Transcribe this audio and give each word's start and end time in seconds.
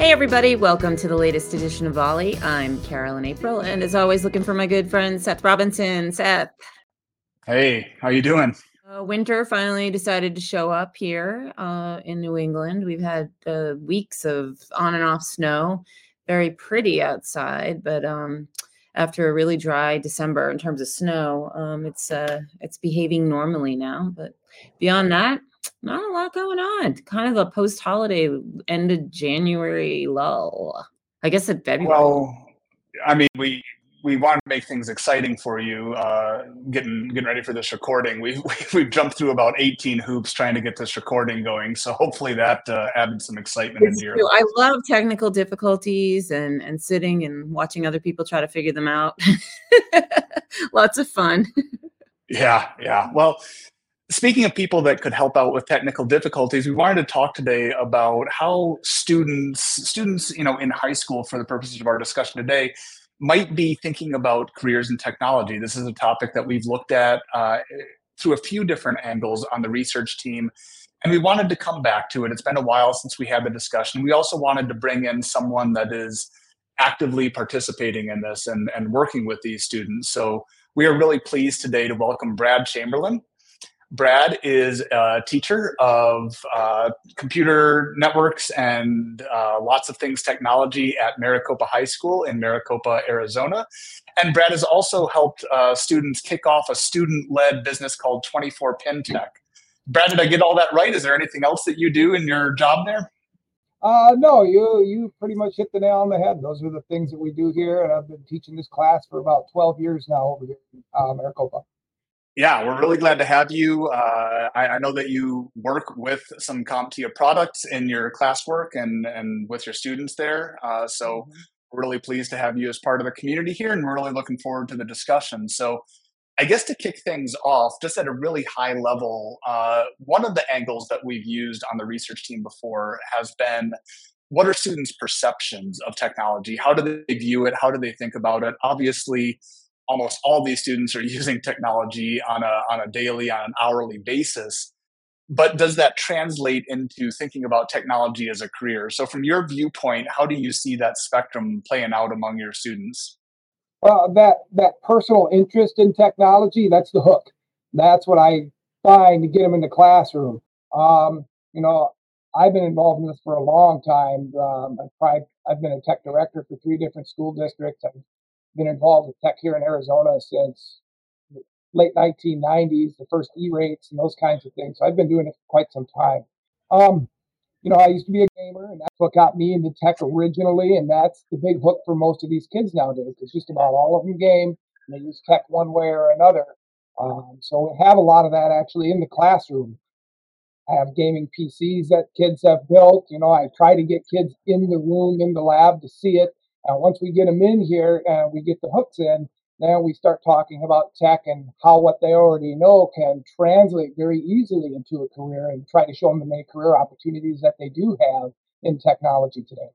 Hey, 0.00 0.12
everybody, 0.12 0.56
welcome 0.56 0.96
to 0.96 1.08
the 1.08 1.16
latest 1.16 1.52
edition 1.52 1.86
of 1.86 1.92
Volley. 1.92 2.38
I'm 2.38 2.82
Carolyn 2.84 3.26
April, 3.26 3.60
and 3.60 3.82
as 3.82 3.94
always, 3.94 4.24
looking 4.24 4.42
for 4.42 4.54
my 4.54 4.66
good 4.66 4.88
friend 4.88 5.20
Seth 5.20 5.44
Robinson. 5.44 6.10
Seth. 6.10 6.48
Hey, 7.44 7.92
how 8.00 8.08
you 8.08 8.22
doing? 8.22 8.56
Uh, 8.90 9.04
winter 9.04 9.44
finally 9.44 9.90
decided 9.90 10.34
to 10.34 10.40
show 10.40 10.70
up 10.70 10.96
here 10.96 11.52
uh, 11.58 12.00
in 12.06 12.22
New 12.22 12.38
England. 12.38 12.86
We've 12.86 12.98
had 12.98 13.30
uh, 13.46 13.74
weeks 13.78 14.24
of 14.24 14.58
on 14.72 14.94
and 14.94 15.04
off 15.04 15.22
snow, 15.22 15.84
very 16.26 16.52
pretty 16.52 17.02
outside, 17.02 17.84
but 17.84 18.02
um, 18.02 18.48
after 18.94 19.28
a 19.28 19.34
really 19.34 19.58
dry 19.58 19.98
December 19.98 20.50
in 20.50 20.56
terms 20.56 20.80
of 20.80 20.88
snow, 20.88 21.52
um, 21.54 21.84
it's 21.84 22.10
uh, 22.10 22.40
it's 22.62 22.78
behaving 22.78 23.28
normally 23.28 23.76
now. 23.76 24.10
But 24.16 24.32
beyond 24.78 25.12
that, 25.12 25.42
not 25.82 26.02
a 26.02 26.12
lot 26.12 26.32
going 26.32 26.58
on. 26.58 26.94
Kind 26.94 27.36
of 27.36 27.46
a 27.46 27.50
post-holiday 27.50 28.30
end 28.68 28.90
of 28.90 29.10
January 29.10 30.06
lull. 30.06 30.86
I 31.22 31.28
guess 31.28 31.48
in 31.48 31.60
February. 31.60 31.86
Well, 31.86 32.46
I 33.06 33.14
mean, 33.14 33.28
we 33.36 33.62
we 34.02 34.16
want 34.16 34.40
to 34.42 34.48
make 34.48 34.64
things 34.64 34.88
exciting 34.88 35.36
for 35.36 35.58
you. 35.58 35.92
Uh, 35.94 36.44
getting 36.70 37.08
getting 37.08 37.26
ready 37.26 37.42
for 37.42 37.52
this 37.52 37.72
recording, 37.72 38.20
we've 38.20 38.40
we've 38.74 38.90
jumped 38.90 39.16
through 39.16 39.30
about 39.30 39.54
eighteen 39.58 39.98
hoops 39.98 40.32
trying 40.32 40.54
to 40.54 40.60
get 40.60 40.76
this 40.76 40.96
recording 40.96 41.42
going. 41.42 41.76
So 41.76 41.92
hopefully 41.92 42.34
that 42.34 42.68
uh, 42.68 42.88
added 42.94 43.20
some 43.22 43.38
excitement 43.38 43.84
It's 43.84 43.96
into 43.96 44.06
your. 44.06 44.16
true. 44.16 44.28
I 44.30 44.42
love 44.56 44.80
technical 44.86 45.30
difficulties 45.30 46.30
and 46.30 46.62
and 46.62 46.80
sitting 46.80 47.24
and 47.24 47.50
watching 47.50 47.86
other 47.86 48.00
people 48.00 48.24
try 48.24 48.40
to 48.40 48.48
figure 48.48 48.72
them 48.72 48.88
out. 48.88 49.18
Lots 50.72 50.98
of 50.98 51.08
fun. 51.08 51.46
Yeah, 52.32 52.68
yeah. 52.80 53.10
Well, 53.12 53.42
speaking 54.10 54.44
of 54.44 54.54
people 54.54 54.82
that 54.82 55.00
could 55.00 55.14
help 55.14 55.36
out 55.36 55.52
with 55.52 55.66
technical 55.66 56.04
difficulties, 56.04 56.66
we 56.66 56.72
wanted 56.72 57.06
to 57.06 57.12
talk 57.12 57.34
today 57.34 57.72
about 57.80 58.26
how 58.30 58.78
students 58.82 59.62
students 59.88 60.36
you 60.36 60.44
know 60.44 60.58
in 60.58 60.70
high 60.70 60.92
school, 60.92 61.24
for 61.24 61.38
the 61.38 61.44
purposes 61.44 61.80
of 61.80 61.86
our 61.86 61.98
discussion 61.98 62.38
today, 62.38 62.74
might 63.20 63.54
be 63.54 63.78
thinking 63.82 64.14
about 64.14 64.54
careers 64.56 64.90
in 64.90 64.96
technology. 64.96 65.58
This 65.58 65.76
is 65.76 65.86
a 65.86 65.92
topic 65.92 66.34
that 66.34 66.46
we've 66.46 66.66
looked 66.66 66.92
at 66.92 67.22
uh, 67.34 67.58
through 68.18 68.34
a 68.34 68.38
few 68.38 68.64
different 68.64 68.98
angles 69.02 69.46
on 69.52 69.62
the 69.62 69.70
research 69.70 70.18
team. 70.18 70.50
And 71.02 71.10
we 71.10 71.18
wanted 71.18 71.48
to 71.48 71.56
come 71.56 71.80
back 71.80 72.10
to 72.10 72.26
it. 72.26 72.32
It's 72.32 72.42
been 72.42 72.58
a 72.58 72.62
while 72.62 72.92
since 72.92 73.18
we 73.18 73.26
had 73.26 73.44
the 73.44 73.50
discussion. 73.50 74.02
We 74.02 74.12
also 74.12 74.36
wanted 74.36 74.68
to 74.68 74.74
bring 74.74 75.06
in 75.06 75.22
someone 75.22 75.72
that 75.72 75.94
is 75.94 76.30
actively 76.78 77.30
participating 77.30 78.08
in 78.08 78.20
this 78.20 78.46
and, 78.46 78.70
and 78.76 78.92
working 78.92 79.24
with 79.24 79.40
these 79.42 79.64
students. 79.64 80.10
So 80.10 80.44
we 80.74 80.84
are 80.84 80.96
really 80.96 81.18
pleased 81.18 81.62
today 81.62 81.88
to 81.88 81.94
welcome 81.94 82.36
Brad 82.36 82.66
Chamberlain. 82.66 83.22
Brad 83.92 84.38
is 84.44 84.82
a 84.92 85.20
teacher 85.26 85.74
of 85.80 86.44
uh, 86.54 86.90
computer 87.16 87.92
networks 87.96 88.50
and 88.50 89.22
uh, 89.22 89.58
lots 89.60 89.88
of 89.88 89.96
things 89.96 90.22
technology 90.22 90.96
at 90.96 91.18
Maricopa 91.18 91.64
High 91.64 91.84
School 91.84 92.22
in 92.22 92.38
Maricopa, 92.38 93.00
Arizona. 93.08 93.66
And 94.22 94.32
Brad 94.32 94.52
has 94.52 94.62
also 94.62 95.08
helped 95.08 95.44
uh, 95.50 95.74
students 95.74 96.20
kick 96.20 96.46
off 96.46 96.68
a 96.70 96.74
student 96.74 97.32
led 97.32 97.64
business 97.64 97.96
called 97.96 98.24
24 98.30 98.76
Pin 98.76 99.02
Tech. 99.02 99.32
Brad, 99.88 100.10
did 100.10 100.20
I 100.20 100.26
get 100.26 100.40
all 100.40 100.54
that 100.54 100.72
right? 100.72 100.94
Is 100.94 101.02
there 101.02 101.16
anything 101.16 101.42
else 101.42 101.64
that 101.64 101.78
you 101.78 101.92
do 101.92 102.14
in 102.14 102.28
your 102.28 102.52
job 102.52 102.86
there? 102.86 103.10
Uh, 103.82 104.14
no, 104.18 104.42
you 104.42 104.84
you 104.84 105.12
pretty 105.18 105.34
much 105.34 105.54
hit 105.56 105.72
the 105.72 105.80
nail 105.80 105.96
on 105.96 106.10
the 106.10 106.18
head. 106.18 106.42
Those 106.42 106.62
are 106.62 106.70
the 106.70 106.82
things 106.82 107.10
that 107.10 107.18
we 107.18 107.32
do 107.32 107.50
here, 107.50 107.82
and 107.82 107.92
I've 107.92 108.06
been 108.06 108.22
teaching 108.28 108.54
this 108.54 108.68
class 108.68 109.06
for 109.08 109.20
about 109.20 109.50
12 109.52 109.80
years 109.80 110.06
now 110.06 110.36
over 110.36 110.44
here 110.44 110.58
in 110.74 110.84
uh, 110.92 111.14
Maricopa. 111.14 111.62
Yeah, 112.36 112.64
we're 112.64 112.78
really 112.80 112.96
glad 112.96 113.18
to 113.18 113.24
have 113.24 113.50
you. 113.50 113.88
Uh, 113.88 114.48
I, 114.54 114.68
I 114.68 114.78
know 114.78 114.92
that 114.92 115.10
you 115.10 115.50
work 115.56 115.94
with 115.96 116.22
some 116.38 116.64
CompTIA 116.64 117.14
products 117.14 117.64
in 117.64 117.88
your 117.88 118.10
classwork 118.12 118.68
and, 118.74 119.04
and 119.04 119.48
with 119.48 119.66
your 119.66 119.72
students 119.72 120.14
there. 120.14 120.56
Uh, 120.62 120.86
so 120.86 121.26
Mhm. 121.28 121.32
really 121.72 121.98
pleased 122.00 122.30
to 122.30 122.36
have 122.36 122.56
you 122.58 122.68
as 122.68 122.78
part 122.80 123.00
of 123.00 123.04
the 123.04 123.10
community 123.12 123.52
here, 123.52 123.72
and 123.72 123.84
we're 123.84 123.94
really 123.94 124.10
looking 124.12 124.38
forward 124.38 124.68
to 124.68 124.76
the 124.76 124.84
discussion. 124.84 125.48
So, 125.48 125.84
I 126.38 126.44
guess 126.44 126.64
to 126.64 126.74
kick 126.74 127.00
things 127.04 127.34
off, 127.44 127.74
just 127.82 127.98
at 127.98 128.06
a 128.08 128.12
really 128.12 128.44
high 128.44 128.72
level, 128.74 129.38
uh, 129.46 129.84
one 130.00 130.24
of 130.24 130.34
the 130.34 130.44
angles 130.52 130.88
that 130.90 131.04
we've 131.04 131.26
used 131.26 131.62
on 131.70 131.78
the 131.78 131.86
research 131.86 132.24
team 132.26 132.42
before 132.42 132.98
has 133.16 133.34
been 133.38 133.72
what 134.30 134.46
are 134.48 134.54
students' 134.54 134.92
perceptions 134.92 135.80
of 135.82 135.96
technology? 135.96 136.56
How 136.56 136.74
do 136.74 137.04
they 137.08 137.14
view 137.14 137.46
it? 137.46 137.54
How 137.60 137.70
do 137.70 137.78
they 137.78 137.92
think 137.92 138.14
about 138.16 138.42
it? 138.44 138.54
Obviously, 138.64 139.38
almost 139.90 140.20
all 140.24 140.42
these 140.42 140.60
students 140.60 140.94
are 140.94 141.02
using 141.18 141.40
technology 141.40 142.20
on 142.28 142.42
a 142.42 142.62
on 142.70 142.80
a 142.80 142.90
daily, 142.90 143.30
on 143.30 143.46
an 143.46 143.54
hourly 143.60 143.98
basis. 143.98 144.72
But 145.32 145.56
does 145.56 145.76
that 145.76 145.96
translate 145.96 146.64
into 146.66 147.10
thinking 147.16 147.44
about 147.44 147.68
technology 147.68 148.28
as 148.28 148.40
a 148.40 148.48
career? 148.48 148.90
So, 148.90 149.06
from 149.06 149.22
your 149.22 149.46
viewpoint, 149.46 150.08
how 150.16 150.26
do 150.26 150.34
you 150.34 150.52
see 150.52 150.76
that 150.76 150.98
spectrum 150.98 151.62
playing 151.68 151.92
out 151.92 152.12
among 152.12 152.38
your 152.38 152.52
students? 152.52 153.18
Well, 153.82 154.12
that 154.14 154.36
that 154.54 154.74
personal 154.82 155.28
interest 155.32 155.74
in 155.78 155.92
technology, 155.92 156.68
that's 156.70 156.90
the 156.92 157.00
hook. 157.00 157.30
That's 157.72 158.06
what 158.06 158.18
I 158.18 158.50
find 158.82 159.22
to 159.22 159.28
get 159.28 159.42
them 159.42 159.54
in 159.54 159.60
the 159.60 159.68
classroom. 159.68 160.40
Um, 160.74 161.26
you 161.52 161.62
know, 161.62 161.90
I've 162.34 162.52
been 162.52 162.64
involved 162.64 163.02
in 163.02 163.08
this 163.08 163.20
for 163.22 163.34
a 163.34 163.42
long 163.42 163.82
time. 163.82 164.32
Um, 164.38 164.78
I've, 164.82 164.90
tried, 164.98 165.22
I've 165.48 165.60
been 165.60 165.72
a 165.72 165.80
tech 165.80 166.04
director 166.04 166.44
for 166.48 166.56
three 166.58 166.76
different 166.76 167.08
school 167.08 167.32
districts. 167.32 167.84
I've 167.84 168.02
been 168.56 168.66
involved 168.66 169.08
with 169.08 169.20
tech 169.20 169.36
here 169.40 169.56
in 169.56 169.62
Arizona 169.62 170.20
since 170.20 170.80
late 171.72 171.92
1990s, 171.96 172.96
the 172.96 173.06
first 173.08 173.30
E-rates 173.36 173.90
and 173.90 173.98
those 173.98 174.16
kinds 174.18 174.44
of 174.44 174.52
things. 174.54 174.78
So 174.78 174.86
I've 174.86 174.96
been 174.96 175.08
doing 175.08 175.26
it 175.26 175.34
for 175.34 175.46
quite 175.48 175.72
some 175.72 175.86
time. 175.96 176.24
Um, 176.70 177.08
you 177.62 177.70
know, 177.70 177.76
I 177.76 177.88
used 177.88 178.06
to 178.06 178.12
be 178.12 178.24
a 178.24 178.28
gamer, 178.36 178.64
and 178.72 178.80
that's 178.80 178.98
what 178.98 179.12
got 179.12 179.36
me 179.36 179.52
into 179.52 179.70
tech 179.82 179.96
originally, 180.02 180.76
and 180.76 180.88
that's 180.88 181.24
the 181.30 181.36
big 181.36 181.62
hook 181.62 181.80
for 181.84 181.94
most 181.94 182.24
of 182.24 182.30
these 182.30 182.48
kids 182.50 182.74
nowadays. 182.74 183.14
It's 183.20 183.32
just 183.32 183.50
about 183.50 183.74
all 183.74 183.98
of 183.98 184.06
them 184.06 184.16
game, 184.16 184.56
and 184.88 184.94
they 184.94 185.04
use 185.04 185.20
tech 185.28 185.42
one 185.48 185.72
way 185.72 185.86
or 185.86 186.10
another. 186.10 186.46
Um, 186.98 187.38
so 187.40 187.70
we 187.70 187.84
have 187.84 187.96
a 187.96 188.00
lot 188.00 188.24
of 188.24 188.32
that 188.32 188.50
actually 188.50 188.90
in 188.90 189.00
the 189.00 189.06
classroom. 189.06 189.78
I 190.68 190.74
have 190.74 190.94
gaming 190.96 191.28
PCs 191.38 191.88
that 191.88 192.08
kids 192.16 192.42
have 192.44 192.68
built. 192.68 193.06
You 193.10 193.18
know, 193.18 193.30
I 193.30 193.48
try 193.56 193.74
to 193.74 193.82
get 193.82 194.08
kids 194.08 194.34
in 194.46 194.70
the 194.70 194.78
room, 194.78 195.20
in 195.20 195.34
the 195.34 195.42
lab 195.42 195.82
to 195.82 195.88
see 195.88 196.16
it. 196.16 196.30
And 196.64 196.80
once 196.80 196.98
we 197.00 197.12
get 197.12 197.26
them 197.26 197.42
in 197.42 197.64
here 197.64 198.02
and 198.04 198.32
we 198.32 198.42
get 198.42 198.60
the 198.60 198.70
hooks 198.70 198.98
in, 198.98 199.28
then 199.60 199.82
we 199.84 199.92
start 199.92 200.20
talking 200.24 200.62
about 200.64 200.94
tech 200.94 201.20
and 201.26 201.50
how 201.62 201.78
what 201.80 202.00
they 202.00 202.08
already 202.08 202.54
know 202.54 202.90
can 202.94 203.22
translate 203.36 203.90
very 203.96 204.18
easily 204.18 204.74
into 204.74 205.02
a 205.02 205.08
career 205.08 205.50
and 205.50 205.68
try 205.68 205.84
to 205.84 205.94
show 205.94 206.08
them 206.08 206.20
the 206.20 206.26
many 206.26 206.44
career 206.50 206.76
opportunities 206.76 207.40
that 207.42 207.54
they 207.58 207.68
do 207.68 207.96
have 208.00 208.32
in 208.62 208.78
technology 208.78 209.42
today. 209.42 209.68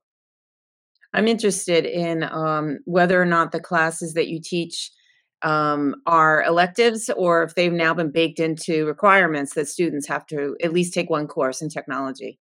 I'm 1.13 1.27
interested 1.27 1.85
in 1.85 2.23
um, 2.23 2.79
whether 2.85 3.21
or 3.21 3.25
not 3.25 3.51
the 3.51 3.59
classes 3.59 4.15
that 4.15 4.27
you 4.27 4.41
teach 4.43 4.91
um, 5.43 5.95
are 6.05 6.43
electives 6.43 7.09
or 7.15 7.43
if 7.43 7.55
they've 7.55 7.71
now 7.71 7.93
been 7.93 8.11
baked 8.11 8.39
into 8.39 8.85
requirements 8.85 9.53
that 9.53 9.67
students 9.67 10.07
have 10.07 10.25
to 10.27 10.57
at 10.63 10.73
least 10.73 10.93
take 10.93 11.09
one 11.09 11.27
course 11.27 11.61
in 11.61 11.69
technology. 11.69 12.39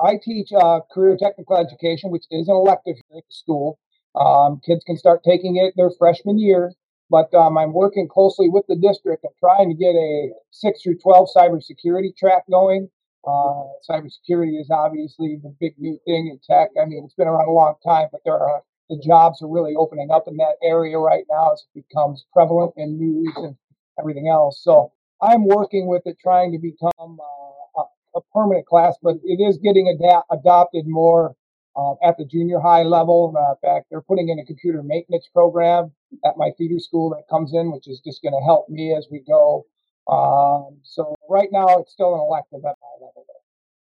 I 0.00 0.18
teach 0.22 0.50
uh, 0.52 0.80
career 0.92 1.16
technical 1.16 1.56
education, 1.56 2.10
which 2.10 2.24
is 2.30 2.48
an 2.48 2.54
elective 2.54 2.96
at 2.98 3.16
the 3.16 3.22
school. 3.28 3.78
Um, 4.14 4.60
kids 4.64 4.84
can 4.84 4.96
start 4.96 5.22
taking 5.24 5.56
it 5.56 5.74
their 5.76 5.90
freshman 5.90 6.38
year, 6.38 6.72
but 7.10 7.32
um, 7.34 7.56
I'm 7.56 7.72
working 7.72 8.08
closely 8.08 8.48
with 8.48 8.64
the 8.68 8.76
district. 8.76 9.24
I'm 9.24 9.32
trying 9.40 9.68
to 9.70 9.74
get 9.74 9.94
a 9.94 10.30
6 10.50 10.82
through 10.82 10.98
12 10.98 11.28
cybersecurity 11.34 12.16
track 12.16 12.44
going. 12.50 12.90
Uh, 13.26 13.64
cybersecurity 13.88 14.60
is 14.60 14.70
obviously 14.70 15.38
the 15.42 15.54
big 15.60 15.74
new 15.78 15.98
thing 16.04 16.28
in 16.28 16.40
tech. 16.44 16.70
I 16.80 16.86
mean, 16.86 17.04
it's 17.04 17.14
been 17.14 17.28
around 17.28 17.48
a 17.48 17.52
long 17.52 17.74
time, 17.84 18.08
but 18.10 18.20
there 18.24 18.38
are 18.38 18.62
the 18.90 18.98
jobs 18.98 19.40
are 19.42 19.48
really 19.48 19.74
opening 19.76 20.10
up 20.10 20.24
in 20.26 20.36
that 20.36 20.56
area 20.62 20.98
right 20.98 21.24
now 21.30 21.52
as 21.52 21.64
it 21.74 21.84
becomes 21.86 22.26
prevalent 22.32 22.72
in 22.76 22.98
news 22.98 23.32
and 23.36 23.56
everything 23.98 24.28
else. 24.28 24.62
So 24.62 24.92
I'm 25.22 25.46
working 25.46 25.86
with 25.86 26.02
it, 26.04 26.18
trying 26.20 26.52
to 26.52 26.58
become 26.58 26.92
uh, 27.20 27.80
a, 27.80 28.18
a 28.18 28.20
permanent 28.34 28.66
class, 28.66 28.96
but 29.02 29.16
it 29.24 29.40
is 29.40 29.56
getting 29.58 29.86
ada- 29.88 30.24
adopted 30.30 30.86
more 30.86 31.34
uh, 31.76 31.94
at 32.02 32.16
the 32.18 32.24
junior 32.24 32.60
high 32.60 32.82
level. 32.82 33.34
Uh, 33.36 33.52
in 33.52 33.56
fact, 33.62 33.86
they're 33.90 34.02
putting 34.02 34.28
in 34.28 34.38
a 34.38 34.44
computer 34.44 34.82
maintenance 34.82 35.28
program 35.32 35.92
at 36.24 36.36
my 36.36 36.50
feeder 36.58 36.78
school 36.78 37.10
that 37.10 37.28
comes 37.28 37.52
in, 37.54 37.72
which 37.72 37.88
is 37.88 38.00
just 38.04 38.22
going 38.22 38.34
to 38.34 38.44
help 38.44 38.68
me 38.68 38.94
as 38.94 39.06
we 39.10 39.20
go. 39.20 39.66
Um, 40.08 40.78
so 40.82 41.14
right 41.28 41.48
now, 41.52 41.78
it's 41.78 41.92
still 41.92 42.14
an 42.14 42.20
elective 42.20 42.64
at 42.64 42.76
my 42.80 43.06
level. 43.06 43.24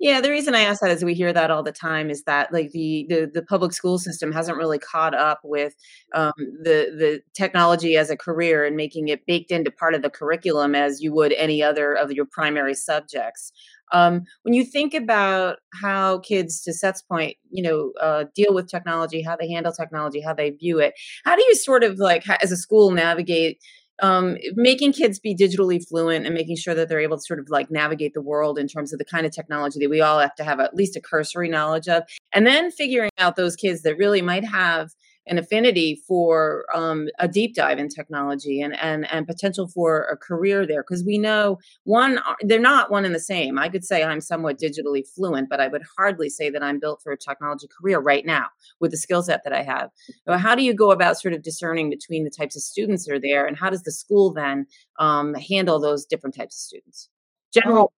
Yeah, 0.00 0.22
the 0.22 0.30
reason 0.30 0.54
I 0.54 0.60
ask 0.62 0.80
that 0.80 0.90
is 0.90 1.04
we 1.04 1.12
hear 1.12 1.30
that 1.30 1.50
all 1.50 1.62
the 1.62 1.72
time 1.72 2.08
is 2.08 2.22
that 2.24 2.50
like 2.54 2.70
the 2.70 3.04
the, 3.10 3.30
the 3.32 3.42
public 3.42 3.74
school 3.74 3.98
system 3.98 4.32
hasn't 4.32 4.56
really 4.56 4.78
caught 4.78 5.14
up 5.14 5.40
with 5.44 5.74
um, 6.14 6.32
the 6.38 6.88
the 6.98 7.20
technology 7.34 7.96
as 7.96 8.08
a 8.08 8.16
career 8.16 8.64
and 8.64 8.76
making 8.76 9.08
it 9.08 9.26
baked 9.26 9.50
into 9.50 9.70
part 9.70 9.94
of 9.94 10.00
the 10.00 10.08
curriculum 10.08 10.74
as 10.74 11.02
you 11.02 11.12
would 11.12 11.34
any 11.34 11.62
other 11.62 11.92
of 11.92 12.10
your 12.12 12.24
primary 12.24 12.72
subjects. 12.74 13.52
Um, 13.92 14.22
when 14.42 14.54
you 14.54 14.64
think 14.64 14.94
about 14.94 15.58
how 15.82 16.20
kids, 16.20 16.62
to 16.62 16.72
Seth's 16.72 17.02
point, 17.02 17.36
you 17.50 17.62
know, 17.62 17.92
uh, 18.00 18.24
deal 18.34 18.54
with 18.54 18.70
technology, 18.70 19.20
how 19.20 19.36
they 19.36 19.50
handle 19.50 19.72
technology, 19.72 20.22
how 20.22 20.32
they 20.32 20.50
view 20.50 20.78
it, 20.78 20.94
how 21.24 21.36
do 21.36 21.42
you 21.42 21.54
sort 21.56 21.84
of 21.84 21.98
like, 21.98 22.24
as 22.42 22.52
a 22.52 22.56
school, 22.56 22.90
navigate 22.92 23.58
um, 24.02 24.36
making 24.54 24.92
kids 24.92 25.18
be 25.18 25.34
digitally 25.34 25.86
fluent 25.86 26.26
and 26.26 26.34
making 26.34 26.56
sure 26.56 26.74
that 26.74 26.88
they're 26.88 27.00
able 27.00 27.16
to 27.16 27.22
sort 27.22 27.38
of 27.38 27.48
like 27.50 27.70
navigate 27.70 28.14
the 28.14 28.22
world 28.22 28.58
in 28.58 28.68
terms 28.68 28.92
of 28.92 28.98
the 28.98 29.04
kind 29.04 29.26
of 29.26 29.32
technology 29.32 29.78
that 29.78 29.90
we 29.90 30.00
all 30.00 30.18
have 30.18 30.34
to 30.36 30.44
have 30.44 30.60
at 30.60 30.74
least 30.74 30.96
a 30.96 31.00
cursory 31.00 31.48
knowledge 31.48 31.88
of 31.88 32.04
and 32.32 32.46
then 32.46 32.70
figuring 32.70 33.10
out 33.18 33.36
those 33.36 33.56
kids 33.56 33.82
that 33.82 33.96
really 33.96 34.22
might 34.22 34.44
have 34.44 34.90
an 35.26 35.38
affinity 35.38 36.02
for 36.06 36.64
um, 36.74 37.08
a 37.18 37.28
deep 37.28 37.54
dive 37.54 37.78
in 37.78 37.88
technology 37.88 38.60
and 38.60 38.76
and 38.80 39.10
and 39.12 39.26
potential 39.26 39.68
for 39.68 40.04
a 40.04 40.16
career 40.16 40.66
there 40.66 40.82
because 40.82 41.04
we 41.04 41.18
know 41.18 41.58
one 41.84 42.18
uh, 42.18 42.34
they're 42.40 42.58
not 42.58 42.90
one 42.90 43.04
and 43.04 43.14
the 43.14 43.20
same. 43.20 43.58
I 43.58 43.68
could 43.68 43.84
say 43.84 44.02
i'm 44.02 44.20
somewhat 44.20 44.58
digitally 44.58 45.06
fluent 45.06 45.48
but 45.48 45.60
i 45.60 45.68
would 45.68 45.82
hardly 45.96 46.28
say 46.28 46.50
that 46.50 46.62
i'm 46.62 46.80
built 46.80 47.00
for 47.02 47.12
a 47.12 47.18
technology 47.18 47.68
career 47.68 48.00
right 48.00 48.26
now 48.26 48.46
with 48.80 48.90
the 48.90 48.96
skill 48.96 49.22
set 49.22 49.44
that 49.44 49.52
i 49.52 49.62
have. 49.62 49.90
So 50.26 50.36
how 50.36 50.54
do 50.54 50.62
you 50.62 50.74
go 50.74 50.90
about 50.90 51.20
sort 51.20 51.34
of 51.34 51.42
discerning 51.42 51.90
between 51.90 52.24
the 52.24 52.30
types 52.30 52.56
of 52.56 52.62
students 52.62 53.06
that 53.06 53.14
are 53.14 53.20
there 53.20 53.46
and 53.46 53.56
how 53.56 53.70
does 53.70 53.82
the 53.82 53.92
school 53.92 54.32
then 54.32 54.66
um, 54.98 55.34
handle 55.34 55.78
those 55.78 56.04
different 56.04 56.34
types 56.34 56.56
of 56.56 56.60
students? 56.60 57.08
General 57.52 57.92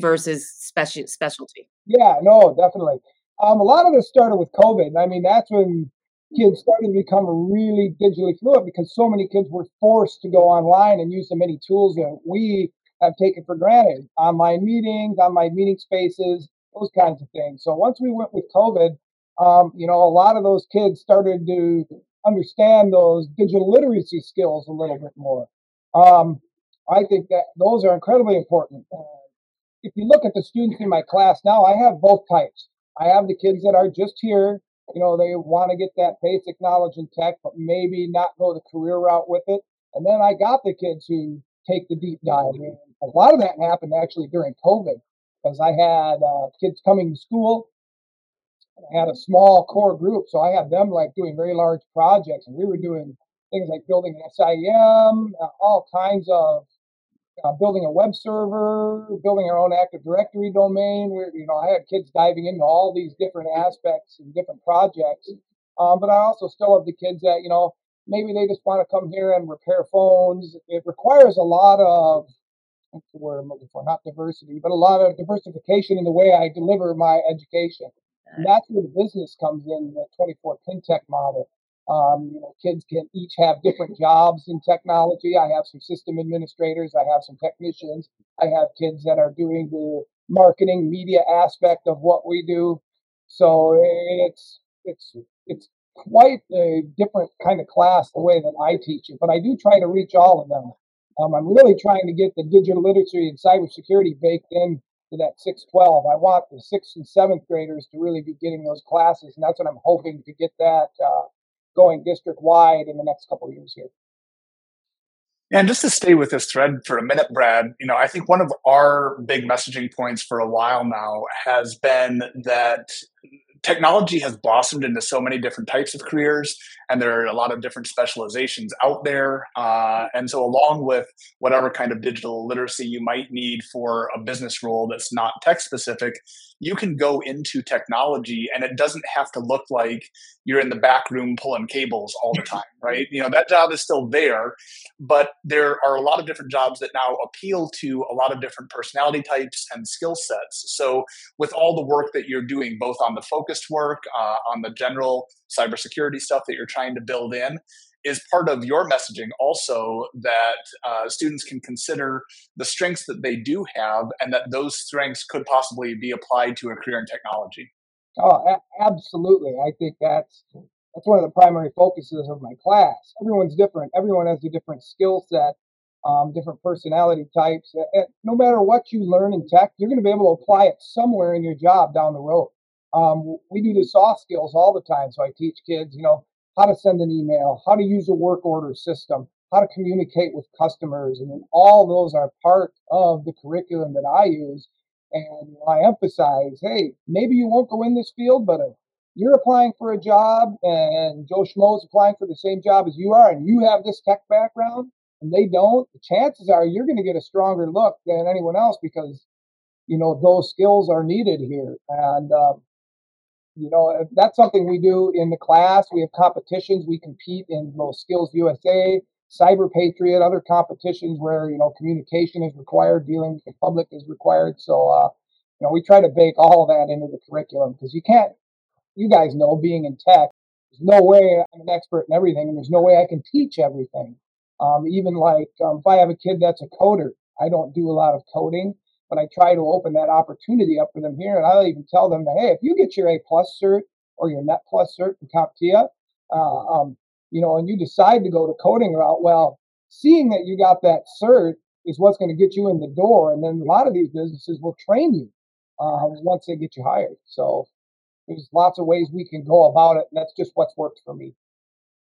versus 0.00 0.50
special 0.50 1.06
specialty. 1.06 1.68
Yeah 1.86 2.14
no 2.22 2.54
definitely. 2.58 2.98
Um, 3.42 3.60
a 3.60 3.62
lot 3.62 3.86
of 3.86 3.92
this 3.92 4.08
started 4.08 4.36
with 4.36 4.50
covid 4.52 4.96
i 4.98 5.06
mean 5.06 5.22
that's 5.22 5.50
when 5.50 5.90
kids 6.36 6.60
started 6.60 6.88
to 6.88 6.92
become 6.92 7.50
really 7.50 7.94
digitally 8.00 8.38
fluent 8.38 8.66
because 8.66 8.94
so 8.94 9.08
many 9.08 9.28
kids 9.28 9.48
were 9.50 9.66
forced 9.80 10.20
to 10.22 10.28
go 10.28 10.48
online 10.48 11.00
and 11.00 11.12
use 11.12 11.28
the 11.28 11.36
many 11.36 11.58
tools 11.66 11.94
that 11.96 12.18
we 12.26 12.70
have 13.00 13.14
taken 13.16 13.44
for 13.44 13.54
granted 13.54 14.08
online 14.16 14.64
meetings, 14.64 15.18
online 15.18 15.54
meeting 15.54 15.78
spaces, 15.78 16.48
those 16.74 16.90
kinds 16.98 17.22
of 17.22 17.28
things. 17.30 17.62
So 17.62 17.74
once 17.74 18.00
we 18.00 18.10
went 18.10 18.34
with 18.34 18.44
COVID, 18.54 18.98
um, 19.38 19.72
you 19.76 19.86
know, 19.86 20.02
a 20.02 20.10
lot 20.10 20.36
of 20.36 20.42
those 20.42 20.66
kids 20.72 21.00
started 21.00 21.46
to 21.46 21.86
understand 22.26 22.92
those 22.92 23.26
digital 23.36 23.70
literacy 23.70 24.20
skills 24.20 24.66
a 24.68 24.72
little 24.72 24.98
bit 24.98 25.12
more. 25.16 25.48
Um, 25.94 26.40
I 26.90 27.04
think 27.08 27.28
that 27.28 27.44
those 27.56 27.84
are 27.84 27.94
incredibly 27.94 28.36
important. 28.36 28.84
Uh, 28.92 29.02
if 29.82 29.92
you 29.94 30.06
look 30.06 30.24
at 30.24 30.34
the 30.34 30.42
students 30.42 30.80
in 30.80 30.88
my 30.88 31.02
class 31.02 31.40
now, 31.44 31.64
I 31.64 31.76
have 31.76 32.00
both 32.00 32.22
types. 32.28 32.68
I 33.00 33.06
have 33.06 33.28
the 33.28 33.36
kids 33.36 33.62
that 33.62 33.74
are 33.76 33.88
just 33.88 34.14
here 34.20 34.60
you 34.94 35.00
know, 35.00 35.16
they 35.16 35.34
want 35.36 35.70
to 35.70 35.76
get 35.76 35.90
that 35.96 36.16
basic 36.22 36.60
knowledge 36.60 36.96
in 36.96 37.08
tech, 37.12 37.36
but 37.42 37.52
maybe 37.56 38.06
not 38.08 38.38
go 38.38 38.54
the 38.54 38.60
career 38.70 38.96
route 38.98 39.28
with 39.28 39.42
it. 39.46 39.60
And 39.94 40.06
then 40.06 40.20
I 40.22 40.34
got 40.34 40.60
the 40.64 40.74
kids 40.74 41.06
who 41.08 41.42
take 41.68 41.88
the 41.88 41.96
deep 41.96 42.20
dive. 42.24 42.54
And 42.54 42.76
a 43.02 43.06
lot 43.06 43.34
of 43.34 43.40
that 43.40 43.60
happened 43.60 43.92
actually 44.00 44.28
during 44.28 44.54
COVID 44.64 45.00
because 45.42 45.60
I 45.60 45.72
had 45.72 46.22
uh, 46.22 46.48
kids 46.60 46.80
coming 46.84 47.14
to 47.14 47.20
school. 47.20 47.68
I 48.78 48.98
had 48.98 49.08
a 49.08 49.16
small 49.16 49.66
core 49.66 49.98
group, 49.98 50.26
so 50.28 50.40
I 50.40 50.50
had 50.50 50.70
them 50.70 50.90
like 50.90 51.14
doing 51.16 51.36
very 51.36 51.54
large 51.54 51.80
projects, 51.92 52.46
and 52.46 52.56
we 52.56 52.64
were 52.64 52.76
doing 52.76 53.16
things 53.50 53.68
like 53.68 53.82
building 53.88 54.14
an 54.22 54.30
SIEM, 54.30 55.34
uh, 55.40 55.48
all 55.60 55.86
kinds 55.92 56.28
of 56.30 56.64
uh, 57.44 57.52
building 57.52 57.84
a 57.84 57.90
web 57.90 58.14
server, 58.14 59.06
building 59.22 59.48
our 59.50 59.58
own 59.58 59.72
Active 59.72 60.04
Directory 60.04 60.52
domain. 60.52 61.10
Where 61.10 61.30
you 61.34 61.46
know 61.46 61.56
I 61.56 61.72
had 61.72 61.86
kids 61.88 62.10
diving 62.10 62.46
into 62.46 62.62
all 62.62 62.92
these 62.94 63.14
different 63.18 63.48
aspects 63.56 64.18
and 64.18 64.34
different 64.34 64.62
projects. 64.62 65.30
Um, 65.78 66.00
but 66.00 66.10
I 66.10 66.16
also 66.16 66.48
still 66.48 66.76
have 66.78 66.86
the 66.86 66.92
kids 66.92 67.20
that 67.22 67.40
you 67.42 67.48
know 67.48 67.74
maybe 68.06 68.32
they 68.32 68.46
just 68.46 68.64
want 68.64 68.80
to 68.80 68.90
come 68.90 69.10
here 69.10 69.32
and 69.32 69.48
repair 69.48 69.84
phones. 69.90 70.56
It 70.68 70.82
requires 70.86 71.36
a 71.36 71.42
lot 71.42 71.78
of 71.78 72.26
what's 72.90 73.06
the 73.12 73.18
word 73.18 73.38
I'm 73.38 73.48
looking 73.48 73.68
for? 73.72 73.84
Not 73.84 74.00
diversity, 74.04 74.58
but 74.62 74.72
a 74.72 74.74
lot 74.74 75.00
of 75.00 75.16
diversification 75.16 75.98
in 75.98 76.04
the 76.04 76.12
way 76.12 76.32
I 76.32 76.48
deliver 76.48 76.94
my 76.94 77.20
education. 77.30 77.88
And 78.36 78.46
that's 78.46 78.66
where 78.68 78.82
the 78.82 78.92
business 78.94 79.36
comes 79.40 79.64
in, 79.66 79.94
the 79.94 80.06
24 80.16 80.58
PinTech 80.68 81.00
model. 81.08 81.48
Um, 81.88 82.30
you 82.34 82.40
know, 82.40 82.54
kids 82.62 82.84
can 82.88 83.08
each 83.14 83.34
have 83.38 83.62
different 83.62 83.98
jobs 83.98 84.44
in 84.48 84.60
technology. 84.60 85.36
I 85.36 85.48
have 85.56 85.64
some 85.66 85.80
system 85.80 86.18
administrators. 86.18 86.94
I 86.94 87.04
have 87.12 87.22
some 87.22 87.38
technicians. 87.42 88.08
I 88.40 88.46
have 88.46 88.68
kids 88.78 89.04
that 89.04 89.18
are 89.18 89.32
doing 89.36 89.68
the 89.70 90.04
marketing 90.28 90.90
media 90.90 91.20
aspect 91.42 91.86
of 91.86 92.00
what 92.00 92.26
we 92.26 92.44
do. 92.46 92.80
So 93.26 93.80
it's 94.26 94.60
it's 94.84 95.16
it's 95.46 95.68
quite 95.94 96.40
a 96.54 96.82
different 96.96 97.30
kind 97.44 97.60
of 97.60 97.66
class 97.66 98.10
the 98.12 98.20
way 98.20 98.40
that 98.40 98.54
I 98.62 98.76
teach 98.82 99.10
it. 99.10 99.18
But 99.20 99.30
I 99.30 99.40
do 99.40 99.56
try 99.60 99.80
to 99.80 99.86
reach 99.86 100.14
all 100.14 100.42
of 100.42 100.48
them. 100.48 100.72
Um, 101.20 101.34
I'm 101.34 101.48
really 101.52 101.74
trying 101.74 102.06
to 102.06 102.12
get 102.12 102.34
the 102.36 102.44
digital 102.44 102.82
literacy 102.82 103.28
and 103.28 103.38
cybersecurity 103.38 104.20
baked 104.20 104.46
in 104.52 104.80
to 105.10 105.16
that 105.16 105.40
612. 105.40 106.06
I 106.06 106.16
want 106.16 106.44
the 106.50 106.60
sixth 106.60 106.92
and 106.96 107.06
seventh 107.06 107.42
graders 107.48 107.88
to 107.90 107.98
really 107.98 108.22
be 108.22 108.34
getting 108.40 108.62
those 108.62 108.82
classes, 108.86 109.34
and 109.36 109.42
that's 109.42 109.58
what 109.58 109.68
I'm 109.68 109.80
hoping 109.84 110.22
to 110.24 110.32
get 110.34 110.52
that 110.58 110.88
uh, 111.04 111.22
going 111.78 112.02
district 112.04 112.42
wide 112.42 112.88
in 112.88 112.96
the 112.96 113.04
next 113.04 113.28
couple 113.28 113.48
of 113.48 113.54
years 113.54 113.72
here. 113.74 113.88
And 115.50 115.66
just 115.66 115.80
to 115.80 115.88
stay 115.88 116.12
with 116.12 116.30
this 116.30 116.50
thread 116.50 116.80
for 116.84 116.98
a 116.98 117.02
minute, 117.02 117.28
Brad, 117.32 117.72
you 117.80 117.86
know, 117.86 117.96
I 117.96 118.06
think 118.06 118.28
one 118.28 118.42
of 118.42 118.52
our 118.66 119.16
big 119.24 119.44
messaging 119.44 119.90
points 119.94 120.22
for 120.22 120.40
a 120.40 120.46
while 120.46 120.84
now 120.84 121.24
has 121.44 121.74
been 121.76 122.22
that 122.44 122.90
technology 123.62 124.18
has 124.18 124.36
blossomed 124.36 124.84
into 124.84 125.00
so 125.00 125.20
many 125.20 125.38
different 125.38 125.68
types 125.68 125.94
of 125.94 126.02
careers 126.02 126.56
and 126.90 127.02
there 127.02 127.20
are 127.20 127.26
a 127.26 127.32
lot 127.32 127.52
of 127.52 127.60
different 127.60 127.86
specializations 127.86 128.72
out 128.82 129.04
there 129.04 129.46
uh, 129.56 130.06
and 130.14 130.30
so 130.30 130.44
along 130.44 130.84
with 130.84 131.06
whatever 131.38 131.70
kind 131.70 131.92
of 131.92 132.00
digital 132.00 132.46
literacy 132.46 132.86
you 132.86 133.00
might 133.02 133.30
need 133.30 133.62
for 133.72 134.10
a 134.14 134.20
business 134.20 134.62
role 134.62 134.86
that's 134.88 135.12
not 135.12 135.34
tech 135.42 135.60
specific 135.60 136.14
you 136.60 136.74
can 136.74 136.96
go 136.96 137.20
into 137.20 137.62
technology 137.62 138.48
and 138.54 138.64
it 138.64 138.76
doesn't 138.76 139.04
have 139.14 139.30
to 139.30 139.40
look 139.40 139.64
like 139.70 140.10
you're 140.44 140.60
in 140.60 140.70
the 140.70 140.76
back 140.76 141.10
room 141.10 141.36
pulling 141.40 141.66
cables 141.66 142.14
all 142.22 142.32
the 142.34 142.42
time 142.42 142.62
right. 142.82 143.06
you 143.10 143.22
know 143.22 143.28
that 143.28 143.48
job 143.48 143.72
is 143.72 143.80
still 143.80 144.06
there 144.06 144.54
but 145.00 145.30
there 145.44 145.78
are 145.86 145.96
a 145.96 146.00
lot 146.00 146.18
of 146.18 146.26
different 146.26 146.50
jobs 146.50 146.80
that 146.80 146.90
now 146.94 147.16
appeal 147.24 147.68
to 147.68 148.04
a 148.10 148.14
lot 148.14 148.32
of 148.32 148.40
different 148.40 148.70
personality 148.70 149.22
types 149.22 149.66
and 149.74 149.86
skill 149.86 150.14
sets. 150.14 150.64
So 150.76 151.04
with 151.38 151.52
all 151.52 151.76
the 151.76 151.84
work 151.84 152.12
that 152.14 152.28
you're 152.28 152.42
doing 152.42 152.76
both 152.78 152.96
on 153.00 153.14
the 153.14 153.22
focused 153.48 153.70
work 153.70 154.02
uh, 154.18 154.36
on 154.52 154.62
the 154.62 154.70
general 154.70 155.26
cybersecurity 155.58 156.20
stuff 156.20 156.42
that 156.46 156.54
you're 156.54 156.66
trying 156.66 156.94
to 156.94 157.00
build 157.00 157.34
in 157.34 157.58
is 158.04 158.20
part 158.30 158.48
of 158.48 158.64
your 158.64 158.88
messaging 158.88 159.28
also 159.40 160.06
that 160.14 160.56
uh, 160.86 161.08
students 161.08 161.44
can 161.44 161.60
consider 161.60 162.22
the 162.56 162.64
strengths 162.64 163.06
that 163.06 163.22
they 163.22 163.36
do 163.36 163.64
have 163.74 164.04
and 164.20 164.32
that 164.32 164.50
those 164.50 164.78
strengths 164.78 165.24
could 165.24 165.44
possibly 165.46 165.94
be 165.94 166.10
applied 166.10 166.56
to 166.56 166.68
a 166.68 166.76
career 166.76 167.00
in 167.00 167.06
technology. 167.06 167.70
Oh 168.18 168.30
a- 168.30 168.84
absolutely. 168.84 169.54
I 169.60 169.72
think 169.78 169.96
that's 170.00 170.44
that's 170.94 171.06
one 171.06 171.18
of 171.18 171.24
the 171.24 171.30
primary 171.30 171.70
focuses 171.76 172.28
of 172.30 172.40
my 172.40 172.52
class. 172.62 173.14
Everyone's 173.22 173.54
different. 173.54 173.92
Everyone 173.96 174.26
has 174.26 174.42
a 174.44 174.48
different 174.48 174.82
skill 174.82 175.24
set 175.28 175.54
um, 176.04 176.32
different 176.32 176.62
personality 176.62 177.24
types 177.34 177.74
and 177.92 178.06
no 178.22 178.36
matter 178.36 178.62
what 178.62 178.92
you 178.92 179.02
learn 179.02 179.32
in 179.32 179.46
tech 179.48 179.72
you're 179.76 179.88
going 179.88 179.98
to 179.98 180.04
be 180.04 180.10
able 180.10 180.36
to 180.36 180.42
apply 180.42 180.64
it 180.66 180.76
somewhere 180.78 181.34
in 181.34 181.42
your 181.42 181.54
job 181.54 181.92
down 181.92 182.12
the 182.12 182.20
road 182.20 182.50
um, 182.92 183.36
we 183.50 183.60
do 183.60 183.72
the 183.72 183.84
soft 183.84 184.20
skills 184.20 184.54
all 184.54 184.72
the 184.72 184.94
time 184.94 185.10
so 185.12 185.22
i 185.22 185.30
teach 185.36 185.58
kids 185.66 185.94
you 185.94 186.02
know 186.02 186.24
how 186.58 186.66
to 186.66 186.74
send 186.74 187.00
an 187.00 187.10
email, 187.10 187.62
how 187.64 187.76
to 187.76 187.82
use 187.82 188.08
a 188.08 188.14
work 188.14 188.44
order 188.44 188.74
system, 188.74 189.28
how 189.52 189.60
to 189.60 189.68
communicate 189.68 190.34
with 190.34 190.46
customers. 190.60 191.20
and 191.20 191.42
all 191.52 191.86
those 191.86 192.14
are 192.14 192.32
part 192.42 192.74
of 192.90 193.24
the 193.24 193.32
curriculum 193.40 193.94
that 193.94 194.04
I 194.04 194.24
use. 194.24 194.68
And 195.12 195.56
I 195.66 195.86
emphasize, 195.86 196.58
hey, 196.60 196.92
maybe 197.06 197.36
you 197.36 197.46
won't 197.46 197.70
go 197.70 197.82
in 197.82 197.94
this 197.94 198.12
field, 198.14 198.44
but 198.44 198.60
if 198.60 198.74
you're 199.14 199.34
applying 199.34 199.72
for 199.78 199.92
a 199.92 200.00
job 200.00 200.54
and 200.62 201.26
Joe 201.26 201.44
Schmo 201.44 201.78
is 201.78 201.84
applying 201.84 202.16
for 202.18 202.26
the 202.26 202.36
same 202.36 202.60
job 202.60 202.86
as 202.86 202.98
you 202.98 203.12
are, 203.12 203.30
and 203.30 203.46
you 203.46 203.60
have 203.60 203.84
this 203.84 204.02
tech 204.06 204.20
background 204.28 204.90
and 205.22 205.32
they 205.32 205.46
don't, 205.46 205.88
the 205.94 206.00
chances 206.02 206.50
are 206.50 206.66
you're 206.66 206.84
going 206.84 206.98
to 206.98 207.02
get 207.02 207.16
a 207.16 207.22
stronger 207.22 207.70
look 207.70 207.96
than 208.04 208.26
anyone 208.28 208.56
else 208.56 208.76
because, 208.82 209.24
you 209.86 209.96
know, 209.96 210.20
those 210.22 210.50
skills 210.50 210.90
are 210.90 211.04
needed 211.04 211.40
here. 211.40 211.76
And 211.88 212.30
um, 212.32 212.60
you 213.58 213.70
know, 213.70 214.06
that's 214.12 214.36
something 214.36 214.68
we 214.68 214.78
do 214.78 215.12
in 215.14 215.30
the 215.30 215.36
class. 215.36 215.88
We 215.92 216.00
have 216.02 216.12
competitions. 216.12 216.86
We 216.86 216.98
compete 216.98 217.46
in 217.48 217.74
those 217.76 218.00
Skills 218.00 218.30
USA, 218.32 219.00
Cyber 219.30 219.70
Patriot, 219.70 220.24
other 220.24 220.40
competitions 220.46 221.18
where, 221.20 221.50
you 221.50 221.58
know, 221.58 221.74
communication 221.76 222.42
is 222.44 222.54
required, 222.56 223.06
dealing 223.06 223.34
with 223.34 223.44
the 223.44 223.52
public 223.60 223.88
is 223.90 224.04
required. 224.08 224.60
So, 224.60 224.88
uh, 224.90 225.08
you 225.60 225.66
know, 225.66 225.72
we 225.72 225.82
try 225.82 226.00
to 226.00 226.08
bake 226.08 226.38
all 226.38 226.62
of 226.62 226.68
that 226.68 226.92
into 226.92 227.08
the 227.10 227.18
curriculum 227.28 227.72
because 227.72 227.92
you 227.92 228.02
can't, 228.02 228.32
you 228.94 229.08
guys 229.08 229.34
know, 229.34 229.56
being 229.56 229.84
in 229.84 229.96
tech, 229.96 230.30
there's 230.70 230.80
no 230.80 231.02
way 231.02 231.42
I'm 231.52 231.60
an 231.60 231.68
expert 231.68 232.06
in 232.08 232.14
everything 232.14 232.48
and 232.48 232.56
there's 232.56 232.70
no 232.70 232.80
way 232.80 232.96
I 232.96 233.06
can 233.08 233.22
teach 233.30 233.58
everything. 233.58 234.16
Um, 234.60 234.86
even 234.88 235.14
like 235.14 235.50
um, 235.64 235.78
if 235.78 235.86
I 235.86 235.96
have 235.96 236.10
a 236.10 236.16
kid 236.16 236.38
that's 236.40 236.62
a 236.62 236.66
coder, 236.66 237.10
I 237.40 237.48
don't 237.48 237.74
do 237.74 237.90
a 237.90 237.92
lot 237.92 238.14
of 238.14 238.22
coding 238.32 238.74
but 239.08 239.18
I 239.18 239.26
try 239.32 239.54
to 239.54 239.60
open 239.60 239.92
that 239.94 240.08
opportunity 240.08 240.78
up 240.78 240.90
for 240.92 241.00
them 241.00 241.16
here. 241.18 241.36
And 241.36 241.46
I'll 241.46 241.66
even 241.66 241.86
tell 241.88 242.08
them 242.08 242.24
that, 242.24 242.36
hey, 242.38 242.48
if 242.48 242.58
you 242.62 242.76
get 242.76 242.96
your 242.96 243.08
A 243.08 243.18
plus 243.26 243.58
cert 243.62 243.82
or 244.16 244.30
your 244.30 244.42
Net 244.42 244.60
plus 244.68 244.96
cert 244.98 245.14
from 245.18 245.28
CompTIA, 245.34 245.88
uh, 246.32 246.66
um, 246.66 246.96
you 247.30 247.40
know, 247.40 247.56
and 247.56 247.68
you 247.68 247.76
decide 247.76 248.24
to 248.24 248.30
go 248.30 248.46
to 248.46 248.54
coding 248.54 248.94
route, 248.94 249.22
well, 249.22 249.58
seeing 249.88 250.30
that 250.30 250.46
you 250.46 250.56
got 250.56 250.82
that 250.82 251.02
cert 251.22 251.54
is 251.84 251.98
what's 251.98 252.18
going 252.18 252.28
to 252.28 252.36
get 252.36 252.54
you 252.54 252.68
in 252.68 252.80
the 252.80 252.92
door. 252.94 253.32
And 253.32 253.42
then 253.42 253.60
a 253.62 253.64
lot 253.64 253.86
of 253.86 253.94
these 253.94 254.10
businesses 254.10 254.58
will 254.60 254.76
train 254.84 255.14
you 255.14 255.30
uh, 255.80 256.08
once 256.22 256.46
they 256.46 256.56
get 256.56 256.76
you 256.76 256.84
hired. 256.84 257.16
So 257.24 257.66
there's 258.26 258.48
lots 258.52 258.78
of 258.78 258.86
ways 258.86 259.08
we 259.12 259.26
can 259.26 259.44
go 259.44 259.64
about 259.64 259.96
it. 259.96 260.06
And 260.10 260.20
that's 260.20 260.34
just 260.36 260.52
what's 260.54 260.76
worked 260.76 261.00
for 261.04 261.14
me. 261.14 261.34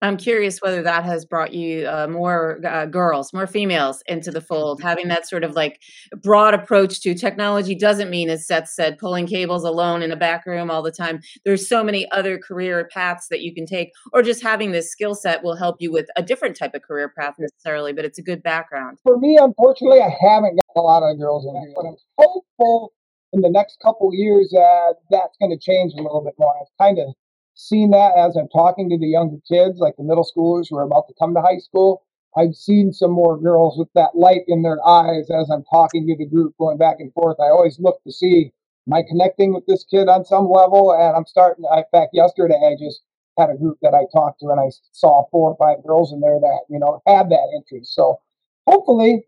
I'm 0.01 0.17
curious 0.17 0.61
whether 0.63 0.83
that 0.83 1.05
has 1.05 1.25
brought 1.25 1.53
you 1.53 1.87
uh, 1.89 2.07
more 2.09 2.61
uh, 2.65 2.87
girls, 2.87 3.33
more 3.33 3.49
females 3.49 4.03
into 4.07 4.31
the 4.31 4.41
fold. 4.41 4.81
Having 4.81 5.09
that 5.09 5.29
sort 5.29 5.43
of 5.43 5.57
like 5.57 5.81
broad 6.23 6.55
approach 6.55 7.01
to 7.01 7.15
technology 7.15 7.75
doesn't 7.75 8.09
mean, 8.09 8.31
as 8.31 8.47
Seth 8.47 8.69
said, 8.69 8.99
pulling 8.99 9.27
cables 9.27 9.65
alone 9.65 10.03
in 10.03 10.13
a 10.13 10.17
back 10.17 10.47
room 10.47 10.71
all 10.71 10.83
the 10.83 10.93
time. 10.93 11.21
There's 11.45 11.69
so 11.69 11.83
many 11.83 12.09
other 12.13 12.39
career 12.39 12.89
paths 12.93 13.27
that 13.31 13.41
you 13.41 13.53
can 13.53 13.67
take, 13.67 13.91
or 14.13 14.23
just 14.23 14.43
having 14.43 14.71
this 14.71 14.91
skill 14.91 15.17
set 15.17 15.43
will 15.43 15.57
help 15.57 15.77
you 15.81 15.91
with 15.91 16.07
a 16.17 16.23
different 16.23 16.57
type 16.57 16.75
of 16.75 16.83
career 16.83 17.13
path 17.19 17.35
necessarily, 17.39 17.93
but 17.93 18.05
it's 18.05 18.19
a 18.19 18.23
good 18.23 18.43
background. 18.43 18.99
For 19.03 19.19
me, 19.19 19.37
unfortunately, 19.37 20.01
I 20.01 20.15
haven't 20.21 20.57
got 20.57 20.81
a 20.81 20.85
lot 20.85 21.03
of 21.03 21.19
girls 21.19 21.45
in 21.45 21.57
here, 21.61 21.73
but 21.75 21.87
I'm 21.87 21.97
hopeful 22.19 22.93
in 23.33 23.41
the 23.41 23.51
next 23.51 23.79
couple 23.83 24.15
years 24.15 24.51
that 24.53 24.95
that's 25.11 25.37
going 25.39 25.51
to 25.51 25.59
change 25.59 25.93
a 25.95 26.03
little 26.03 26.23
bit 26.23 26.35
more. 26.39 26.55
I've 26.61 26.85
kind 26.85 26.99
of 26.99 27.15
seen 27.59 27.91
that 27.91 28.13
as 28.17 28.37
I'm 28.37 28.49
talking 28.49 28.89
to 28.89 28.99
the 28.99 29.09
younger 29.09 29.39
kids, 29.47 29.81
like 29.81 29.97
the 29.97 30.05
middle 30.05 30.25
schoolers 30.25 30.67
who 30.71 30.79
are 30.79 30.85
about 30.85 31.09
to 31.09 31.15
come 31.19 31.35
to 31.35 31.41
high 31.41 31.59
school. 31.59 32.05
I've 32.37 32.55
seen 32.55 32.93
some 32.93 33.11
more 33.11 33.37
girls 33.37 33.77
with 33.77 33.89
that 33.95 34.15
light 34.15 34.43
in 34.47 34.63
their 34.63 34.79
eyes 34.87 35.29
as 35.31 35.51
I'm 35.51 35.65
talking 35.65 36.07
to 36.07 36.17
the 36.17 36.27
group 36.27 36.55
going 36.59 36.79
back 36.79 36.97
and 37.01 37.13
forth. 37.13 37.37
I 37.41 37.49
always 37.49 37.81
look 37.81 38.01
to 38.05 38.13
see, 38.13 38.53
am 38.87 38.95
I 38.95 39.03
connecting 39.09 39.53
with 39.53 39.67
this 39.67 39.85
kid 39.85 40.09
on 40.09 40.25
some 40.25 40.49
level? 40.49 40.93
And 40.93 41.17
I'm 41.17 41.27
starting, 41.27 41.65
in 41.65 41.85
fact, 41.91 42.11
yesterday 42.13 42.55
I 42.55 42.77
just 42.79 43.01
had 43.39 43.51
a 43.51 43.57
group 43.57 43.79
that 43.83 43.95
I 43.95 44.07
talked 44.17 44.41
to 44.41 44.51
and 44.51 44.61
I 44.61 44.71
saw 44.93 45.27
four 45.31 45.51
or 45.51 45.57
five 45.57 45.85
girls 45.85 46.13
in 46.13 46.21
there 46.21 46.39
that, 46.39 46.61
you 46.69 46.79
know, 46.79 47.03
had 47.07 47.29
that 47.31 47.53
interest. 47.57 47.93
So 47.93 48.21
hopefully 48.69 49.27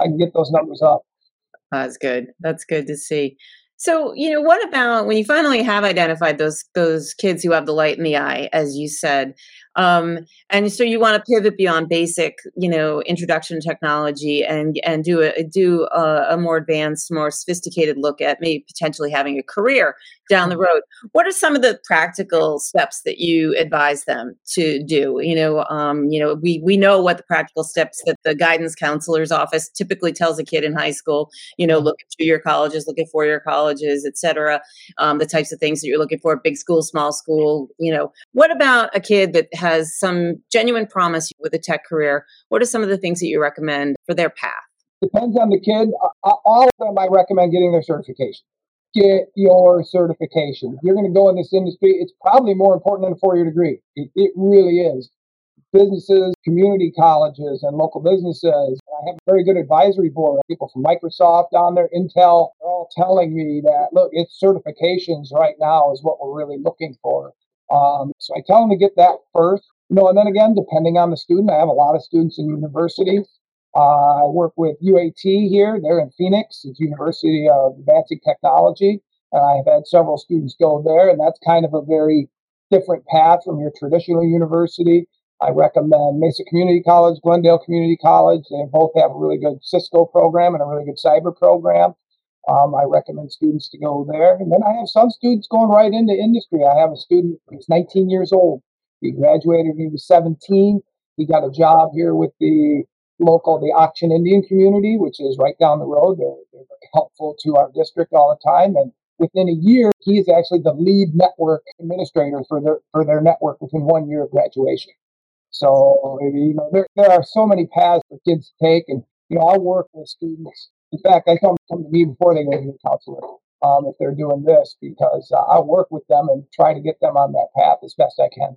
I 0.00 0.04
can 0.04 0.16
get 0.16 0.32
those 0.32 0.50
numbers 0.50 0.80
up. 0.80 1.02
That's 1.70 1.98
good. 1.98 2.28
That's 2.40 2.64
good 2.64 2.86
to 2.86 2.96
see. 2.96 3.36
So, 3.78 4.14
you 4.14 4.30
know, 4.30 4.40
what 4.40 4.66
about 4.66 5.06
when 5.06 5.18
you 5.18 5.24
finally 5.24 5.62
have 5.62 5.84
identified 5.84 6.38
those 6.38 6.64
those 6.74 7.12
kids 7.14 7.42
who 7.42 7.52
have 7.52 7.66
the 7.66 7.72
light 7.72 7.98
in 7.98 8.04
the 8.04 8.16
eye, 8.16 8.48
as 8.52 8.74
you 8.76 8.88
said, 8.88 9.34
um, 9.76 10.20
and 10.48 10.72
so 10.72 10.82
you 10.82 10.98
want 10.98 11.16
to 11.16 11.32
pivot 11.32 11.56
beyond 11.56 11.88
basic, 11.88 12.38
you 12.56 12.68
know, 12.68 13.02
introduction 13.02 13.60
to 13.60 13.68
technology 13.68 14.42
and 14.42 14.76
and 14.84 15.04
do 15.04 15.20
a 15.20 15.42
do 15.44 15.86
a, 15.94 16.26
a, 16.30 16.36
more 16.38 16.56
advanced, 16.56 17.12
more 17.12 17.30
sophisticated 17.30 17.96
look 17.98 18.20
at 18.22 18.40
maybe 18.40 18.64
potentially 18.66 19.10
having 19.10 19.38
a 19.38 19.42
career 19.42 19.94
down 20.30 20.48
the 20.48 20.56
road. 20.56 20.80
What 21.12 21.26
are 21.26 21.30
some 21.30 21.54
of 21.54 21.62
the 21.62 21.78
practical 21.84 22.58
steps 22.58 23.02
that 23.02 23.18
you 23.18 23.54
advise 23.56 24.04
them 24.04 24.34
to 24.52 24.82
do? 24.82 25.18
You 25.20 25.36
know, 25.36 25.64
um, 25.64 26.08
you 26.10 26.20
know, 26.20 26.34
we 26.34 26.60
we 26.64 26.78
know 26.78 27.02
what 27.02 27.18
the 27.18 27.24
practical 27.24 27.62
steps 27.62 28.02
that 28.06 28.16
the 28.24 28.34
guidance 28.34 28.74
counselor's 28.74 29.30
office 29.30 29.68
typically 29.68 30.12
tells 30.12 30.38
a 30.38 30.44
kid 30.44 30.64
in 30.64 30.72
high 30.72 30.92
school. 30.92 31.30
You 31.58 31.66
know, 31.66 31.76
mm-hmm. 31.78 31.86
look 31.86 32.00
at 32.00 32.06
two-year 32.18 32.40
colleges, 32.40 32.86
look 32.86 32.98
at 32.98 33.10
four-year 33.12 33.40
colleges, 33.40 34.06
et 34.06 34.16
cetera. 34.16 34.62
Um, 34.96 35.18
the 35.18 35.26
types 35.26 35.52
of 35.52 35.60
things 35.60 35.82
that 35.82 35.88
you're 35.88 35.98
looking 35.98 36.18
for: 36.18 36.34
big 36.36 36.56
school, 36.56 36.82
small 36.82 37.12
school. 37.12 37.68
You 37.78 37.92
know, 37.92 38.10
what 38.32 38.50
about 38.50 38.96
a 38.96 39.00
kid 39.00 39.34
that 39.34 39.48
has 39.52 39.65
some 39.74 40.42
genuine 40.50 40.86
promise 40.86 41.30
with 41.40 41.54
a 41.54 41.58
tech 41.58 41.84
career, 41.84 42.26
what 42.48 42.62
are 42.62 42.66
some 42.66 42.82
of 42.82 42.88
the 42.88 42.98
things 42.98 43.20
that 43.20 43.26
you 43.26 43.40
recommend 43.40 43.96
for 44.06 44.14
their 44.14 44.30
path? 44.30 44.52
Depends 45.02 45.36
on 45.36 45.50
the 45.50 45.60
kid. 45.60 45.88
All 46.22 46.64
of 46.64 46.70
them, 46.78 46.98
I 46.98 47.06
recommend 47.10 47.52
getting 47.52 47.72
their 47.72 47.82
certification. 47.82 48.44
Get 48.94 49.28
your 49.34 49.84
certification. 49.84 50.74
If 50.74 50.80
you're 50.82 50.94
going 50.94 51.06
to 51.06 51.12
go 51.12 51.28
in 51.28 51.36
this 51.36 51.52
industry, 51.52 51.90
it's 52.00 52.12
probably 52.22 52.54
more 52.54 52.72
important 52.72 53.06
than 53.06 53.12
a 53.12 53.18
four 53.20 53.36
year 53.36 53.44
degree. 53.44 53.78
It, 53.94 54.10
it 54.14 54.32
really 54.36 54.80
is. 54.80 55.10
Businesses, 55.72 56.32
community 56.44 56.92
colleges, 56.98 57.62
and 57.62 57.76
local 57.76 58.00
businesses. 58.00 58.80
I 58.88 59.10
have 59.10 59.16
a 59.16 59.30
very 59.30 59.44
good 59.44 59.58
advisory 59.58 60.08
board. 60.08 60.40
People 60.48 60.70
from 60.72 60.82
Microsoft 60.82 61.52
on 61.52 61.74
there, 61.74 61.90
Intel, 61.94 62.52
they're 62.60 62.70
all 62.70 62.88
telling 62.96 63.36
me 63.36 63.60
that, 63.64 63.88
look, 63.92 64.08
it's 64.12 64.40
certifications 64.42 65.30
right 65.30 65.56
now 65.60 65.92
is 65.92 66.02
what 66.02 66.16
we're 66.18 66.34
really 66.34 66.58
looking 66.58 66.96
for. 67.02 67.34
Um, 67.70 68.12
so 68.18 68.34
I 68.36 68.42
tell 68.46 68.60
them 68.60 68.70
to 68.70 68.76
get 68.76 68.96
that 68.96 69.16
first. 69.34 69.64
You 69.88 69.96
know, 69.96 70.08
and 70.08 70.18
then 70.18 70.26
again, 70.26 70.54
depending 70.54 70.98
on 70.98 71.10
the 71.10 71.16
student, 71.16 71.50
I 71.50 71.58
have 71.58 71.68
a 71.68 71.72
lot 71.72 71.94
of 71.94 72.02
students 72.02 72.38
in 72.38 72.48
universities. 72.48 73.28
Uh, 73.76 74.24
I 74.24 74.26
work 74.26 74.52
with 74.56 74.76
UAT 74.82 75.48
here. 75.48 75.78
They're 75.82 76.00
in 76.00 76.10
Phoenix. 76.16 76.62
It's 76.64 76.80
University 76.80 77.46
of 77.48 77.78
Advancing 77.78 78.20
Technology. 78.24 79.02
And 79.32 79.42
I've 79.44 79.72
had 79.72 79.86
several 79.86 80.18
students 80.18 80.56
go 80.58 80.82
there, 80.82 81.10
and 81.10 81.20
that's 81.20 81.38
kind 81.44 81.64
of 81.64 81.74
a 81.74 81.82
very 81.82 82.28
different 82.70 83.04
path 83.06 83.40
from 83.44 83.60
your 83.60 83.72
traditional 83.78 84.24
university. 84.24 85.06
I 85.42 85.50
recommend 85.50 86.18
Mesa 86.18 86.44
Community 86.44 86.82
College, 86.82 87.20
Glendale 87.22 87.58
Community 87.58 87.96
College. 87.96 88.44
They 88.50 88.64
both 88.72 88.92
have 88.96 89.10
a 89.10 89.18
really 89.18 89.36
good 89.36 89.58
Cisco 89.62 90.06
program 90.06 90.54
and 90.54 90.62
a 90.62 90.66
really 90.66 90.84
good 90.84 90.96
cyber 90.96 91.36
program. 91.36 91.94
Um, 92.48 92.74
I 92.74 92.84
recommend 92.86 93.32
students 93.32 93.68
to 93.70 93.78
go 93.78 94.06
there. 94.08 94.36
And 94.36 94.52
then 94.52 94.60
I 94.62 94.78
have 94.78 94.88
some 94.88 95.10
students 95.10 95.48
going 95.48 95.68
right 95.68 95.92
into 95.92 96.12
industry. 96.12 96.60
I 96.64 96.78
have 96.78 96.92
a 96.92 96.96
student 96.96 97.40
who's 97.48 97.68
19 97.68 98.08
years 98.08 98.32
old. 98.32 98.62
He 99.00 99.10
graduated 99.10 99.74
when 99.74 99.86
he 99.86 99.88
was 99.88 100.06
17. 100.06 100.80
He 101.16 101.26
got 101.26 101.44
a 101.44 101.50
job 101.50 101.90
here 101.94 102.14
with 102.14 102.30
the 102.38 102.84
local, 103.18 103.58
the 103.58 103.74
Ak-Chin 103.76 104.12
Indian 104.12 104.42
community, 104.42 104.96
which 104.98 105.18
is 105.20 105.38
right 105.38 105.58
down 105.58 105.78
the 105.78 105.86
road. 105.86 106.18
They're, 106.18 106.36
they're 106.52 106.68
very 106.68 106.90
helpful 106.94 107.34
to 107.42 107.56
our 107.56 107.70
district 107.74 108.12
all 108.12 108.36
the 108.36 108.48
time. 108.48 108.76
And 108.76 108.92
within 109.18 109.48
a 109.48 109.52
year, 109.52 109.90
he 110.00 110.18
is 110.18 110.28
actually 110.28 110.60
the 110.60 110.72
lead 110.72 111.14
network 111.14 111.64
administrator 111.80 112.44
for 112.48 112.60
their, 112.60 112.78
for 112.92 113.04
their 113.04 113.20
network 113.20 113.60
within 113.60 113.82
one 113.82 114.08
year 114.08 114.22
of 114.22 114.30
graduation. 114.30 114.92
So, 115.50 116.18
you 116.20 116.54
know, 116.54 116.68
there, 116.72 116.86
there 116.96 117.10
are 117.10 117.22
so 117.24 117.46
many 117.46 117.66
paths 117.66 118.02
for 118.08 118.18
kids 118.26 118.52
to 118.52 118.64
take. 118.64 118.84
And, 118.88 119.02
you 119.30 119.38
know, 119.38 119.46
I 119.46 119.56
work 119.56 119.88
with 119.94 120.08
students 120.08 120.70
in 120.92 120.98
fact, 121.00 121.28
I 121.28 121.36
come 121.38 121.56
come 121.70 121.84
to 121.84 121.90
me 121.90 122.04
before 122.04 122.34
they 122.34 122.44
go 122.44 122.52
to 122.52 122.72
the 122.72 122.78
counselor 122.86 123.22
um, 123.62 123.86
if 123.86 123.96
they're 123.98 124.14
doing 124.14 124.44
this 124.44 124.76
because 124.80 125.30
uh, 125.34 125.40
I 125.40 125.60
work 125.60 125.88
with 125.90 126.06
them 126.08 126.28
and 126.28 126.44
try 126.54 126.74
to 126.74 126.80
get 126.80 127.00
them 127.00 127.16
on 127.16 127.32
that 127.32 127.48
path 127.56 127.78
as 127.84 127.94
best 127.96 128.20
I 128.20 128.28
can. 128.34 128.56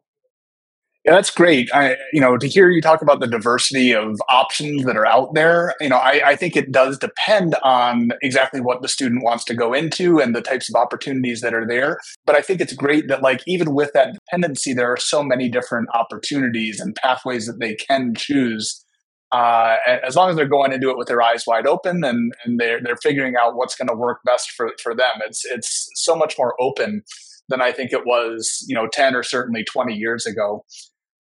Yeah, 1.06 1.14
that's 1.14 1.32
great. 1.32 1.70
I, 1.74 1.96
you 2.12 2.20
know, 2.20 2.38
to 2.38 2.48
hear 2.48 2.70
you 2.70 2.82
talk 2.82 3.02
about 3.02 3.22
the 3.22 3.28
diversity 3.28 3.94
of 3.94 4.20
options 4.28 4.84
that 4.84 4.98
are 4.98 5.08
out 5.08 5.34
there, 5.34 5.74
you 5.80 5.88
know, 5.88 5.96
I, 5.96 6.22
I 6.26 6.36
think 6.36 6.58
it 6.58 6.74
does 6.74 6.98
depend 6.98 7.56
on 7.64 8.12
exactly 8.22 8.60
what 8.60 8.82
the 8.82 8.90
student 8.90 9.24
wants 9.24 9.46
to 9.46 9.56
go 9.56 9.74
into 9.74 10.20
and 10.20 10.36
the 10.36 10.42
types 10.42 10.70
of 10.70 10.76
opportunities 10.76 11.40
that 11.40 11.54
are 11.54 11.66
there. 11.66 12.00
But 12.26 12.36
I 12.36 12.42
think 12.42 12.60
it's 12.60 12.74
great 12.74 13.08
that, 13.08 13.22
like, 13.22 13.42
even 13.48 13.74
with 13.74 13.94
that 13.94 14.14
dependency, 14.14 14.74
there 14.74 14.92
are 14.92 14.98
so 14.98 15.24
many 15.24 15.48
different 15.48 15.88
opportunities 15.94 16.82
and 16.82 16.94
pathways 16.96 17.46
that 17.46 17.62
they 17.62 17.76
can 17.76 18.14
choose 18.14 18.84
uh, 19.32 19.78
as 19.88 20.16
long 20.16 20.30
as 20.30 20.36
they're 20.36 20.48
going 20.48 20.72
into 20.72 20.90
it 20.90 20.98
with 20.98 21.08
their 21.08 21.22
eyes 21.22 21.44
wide 21.46 21.68
open 21.68 22.04
and, 22.04 22.34
and 22.44 22.60
they're, 22.60 22.82
they're 22.82 22.98
figuring 22.98 23.36
out 23.40 23.56
what's 23.56 23.76
going 23.76 23.88
to 23.88 23.96
work 23.96 24.20
best 24.26 24.52
for, 24.52 24.72
for 24.82 24.96
them. 24.96 25.22
It's, 25.26 25.46
it's 25.46 25.90
so 25.96 26.16
much 26.16 26.36
more 26.38 26.56
open 26.60 27.04
than 27.48 27.62
I 27.62 27.72
think 27.72 27.92
it 27.92 28.06
was, 28.06 28.64
you 28.68 28.76
know, 28.76 28.88
10 28.92 29.16
or 29.16 29.24
certainly 29.24 29.64
20 29.64 29.94
years 29.94 30.26
ago. 30.26 30.66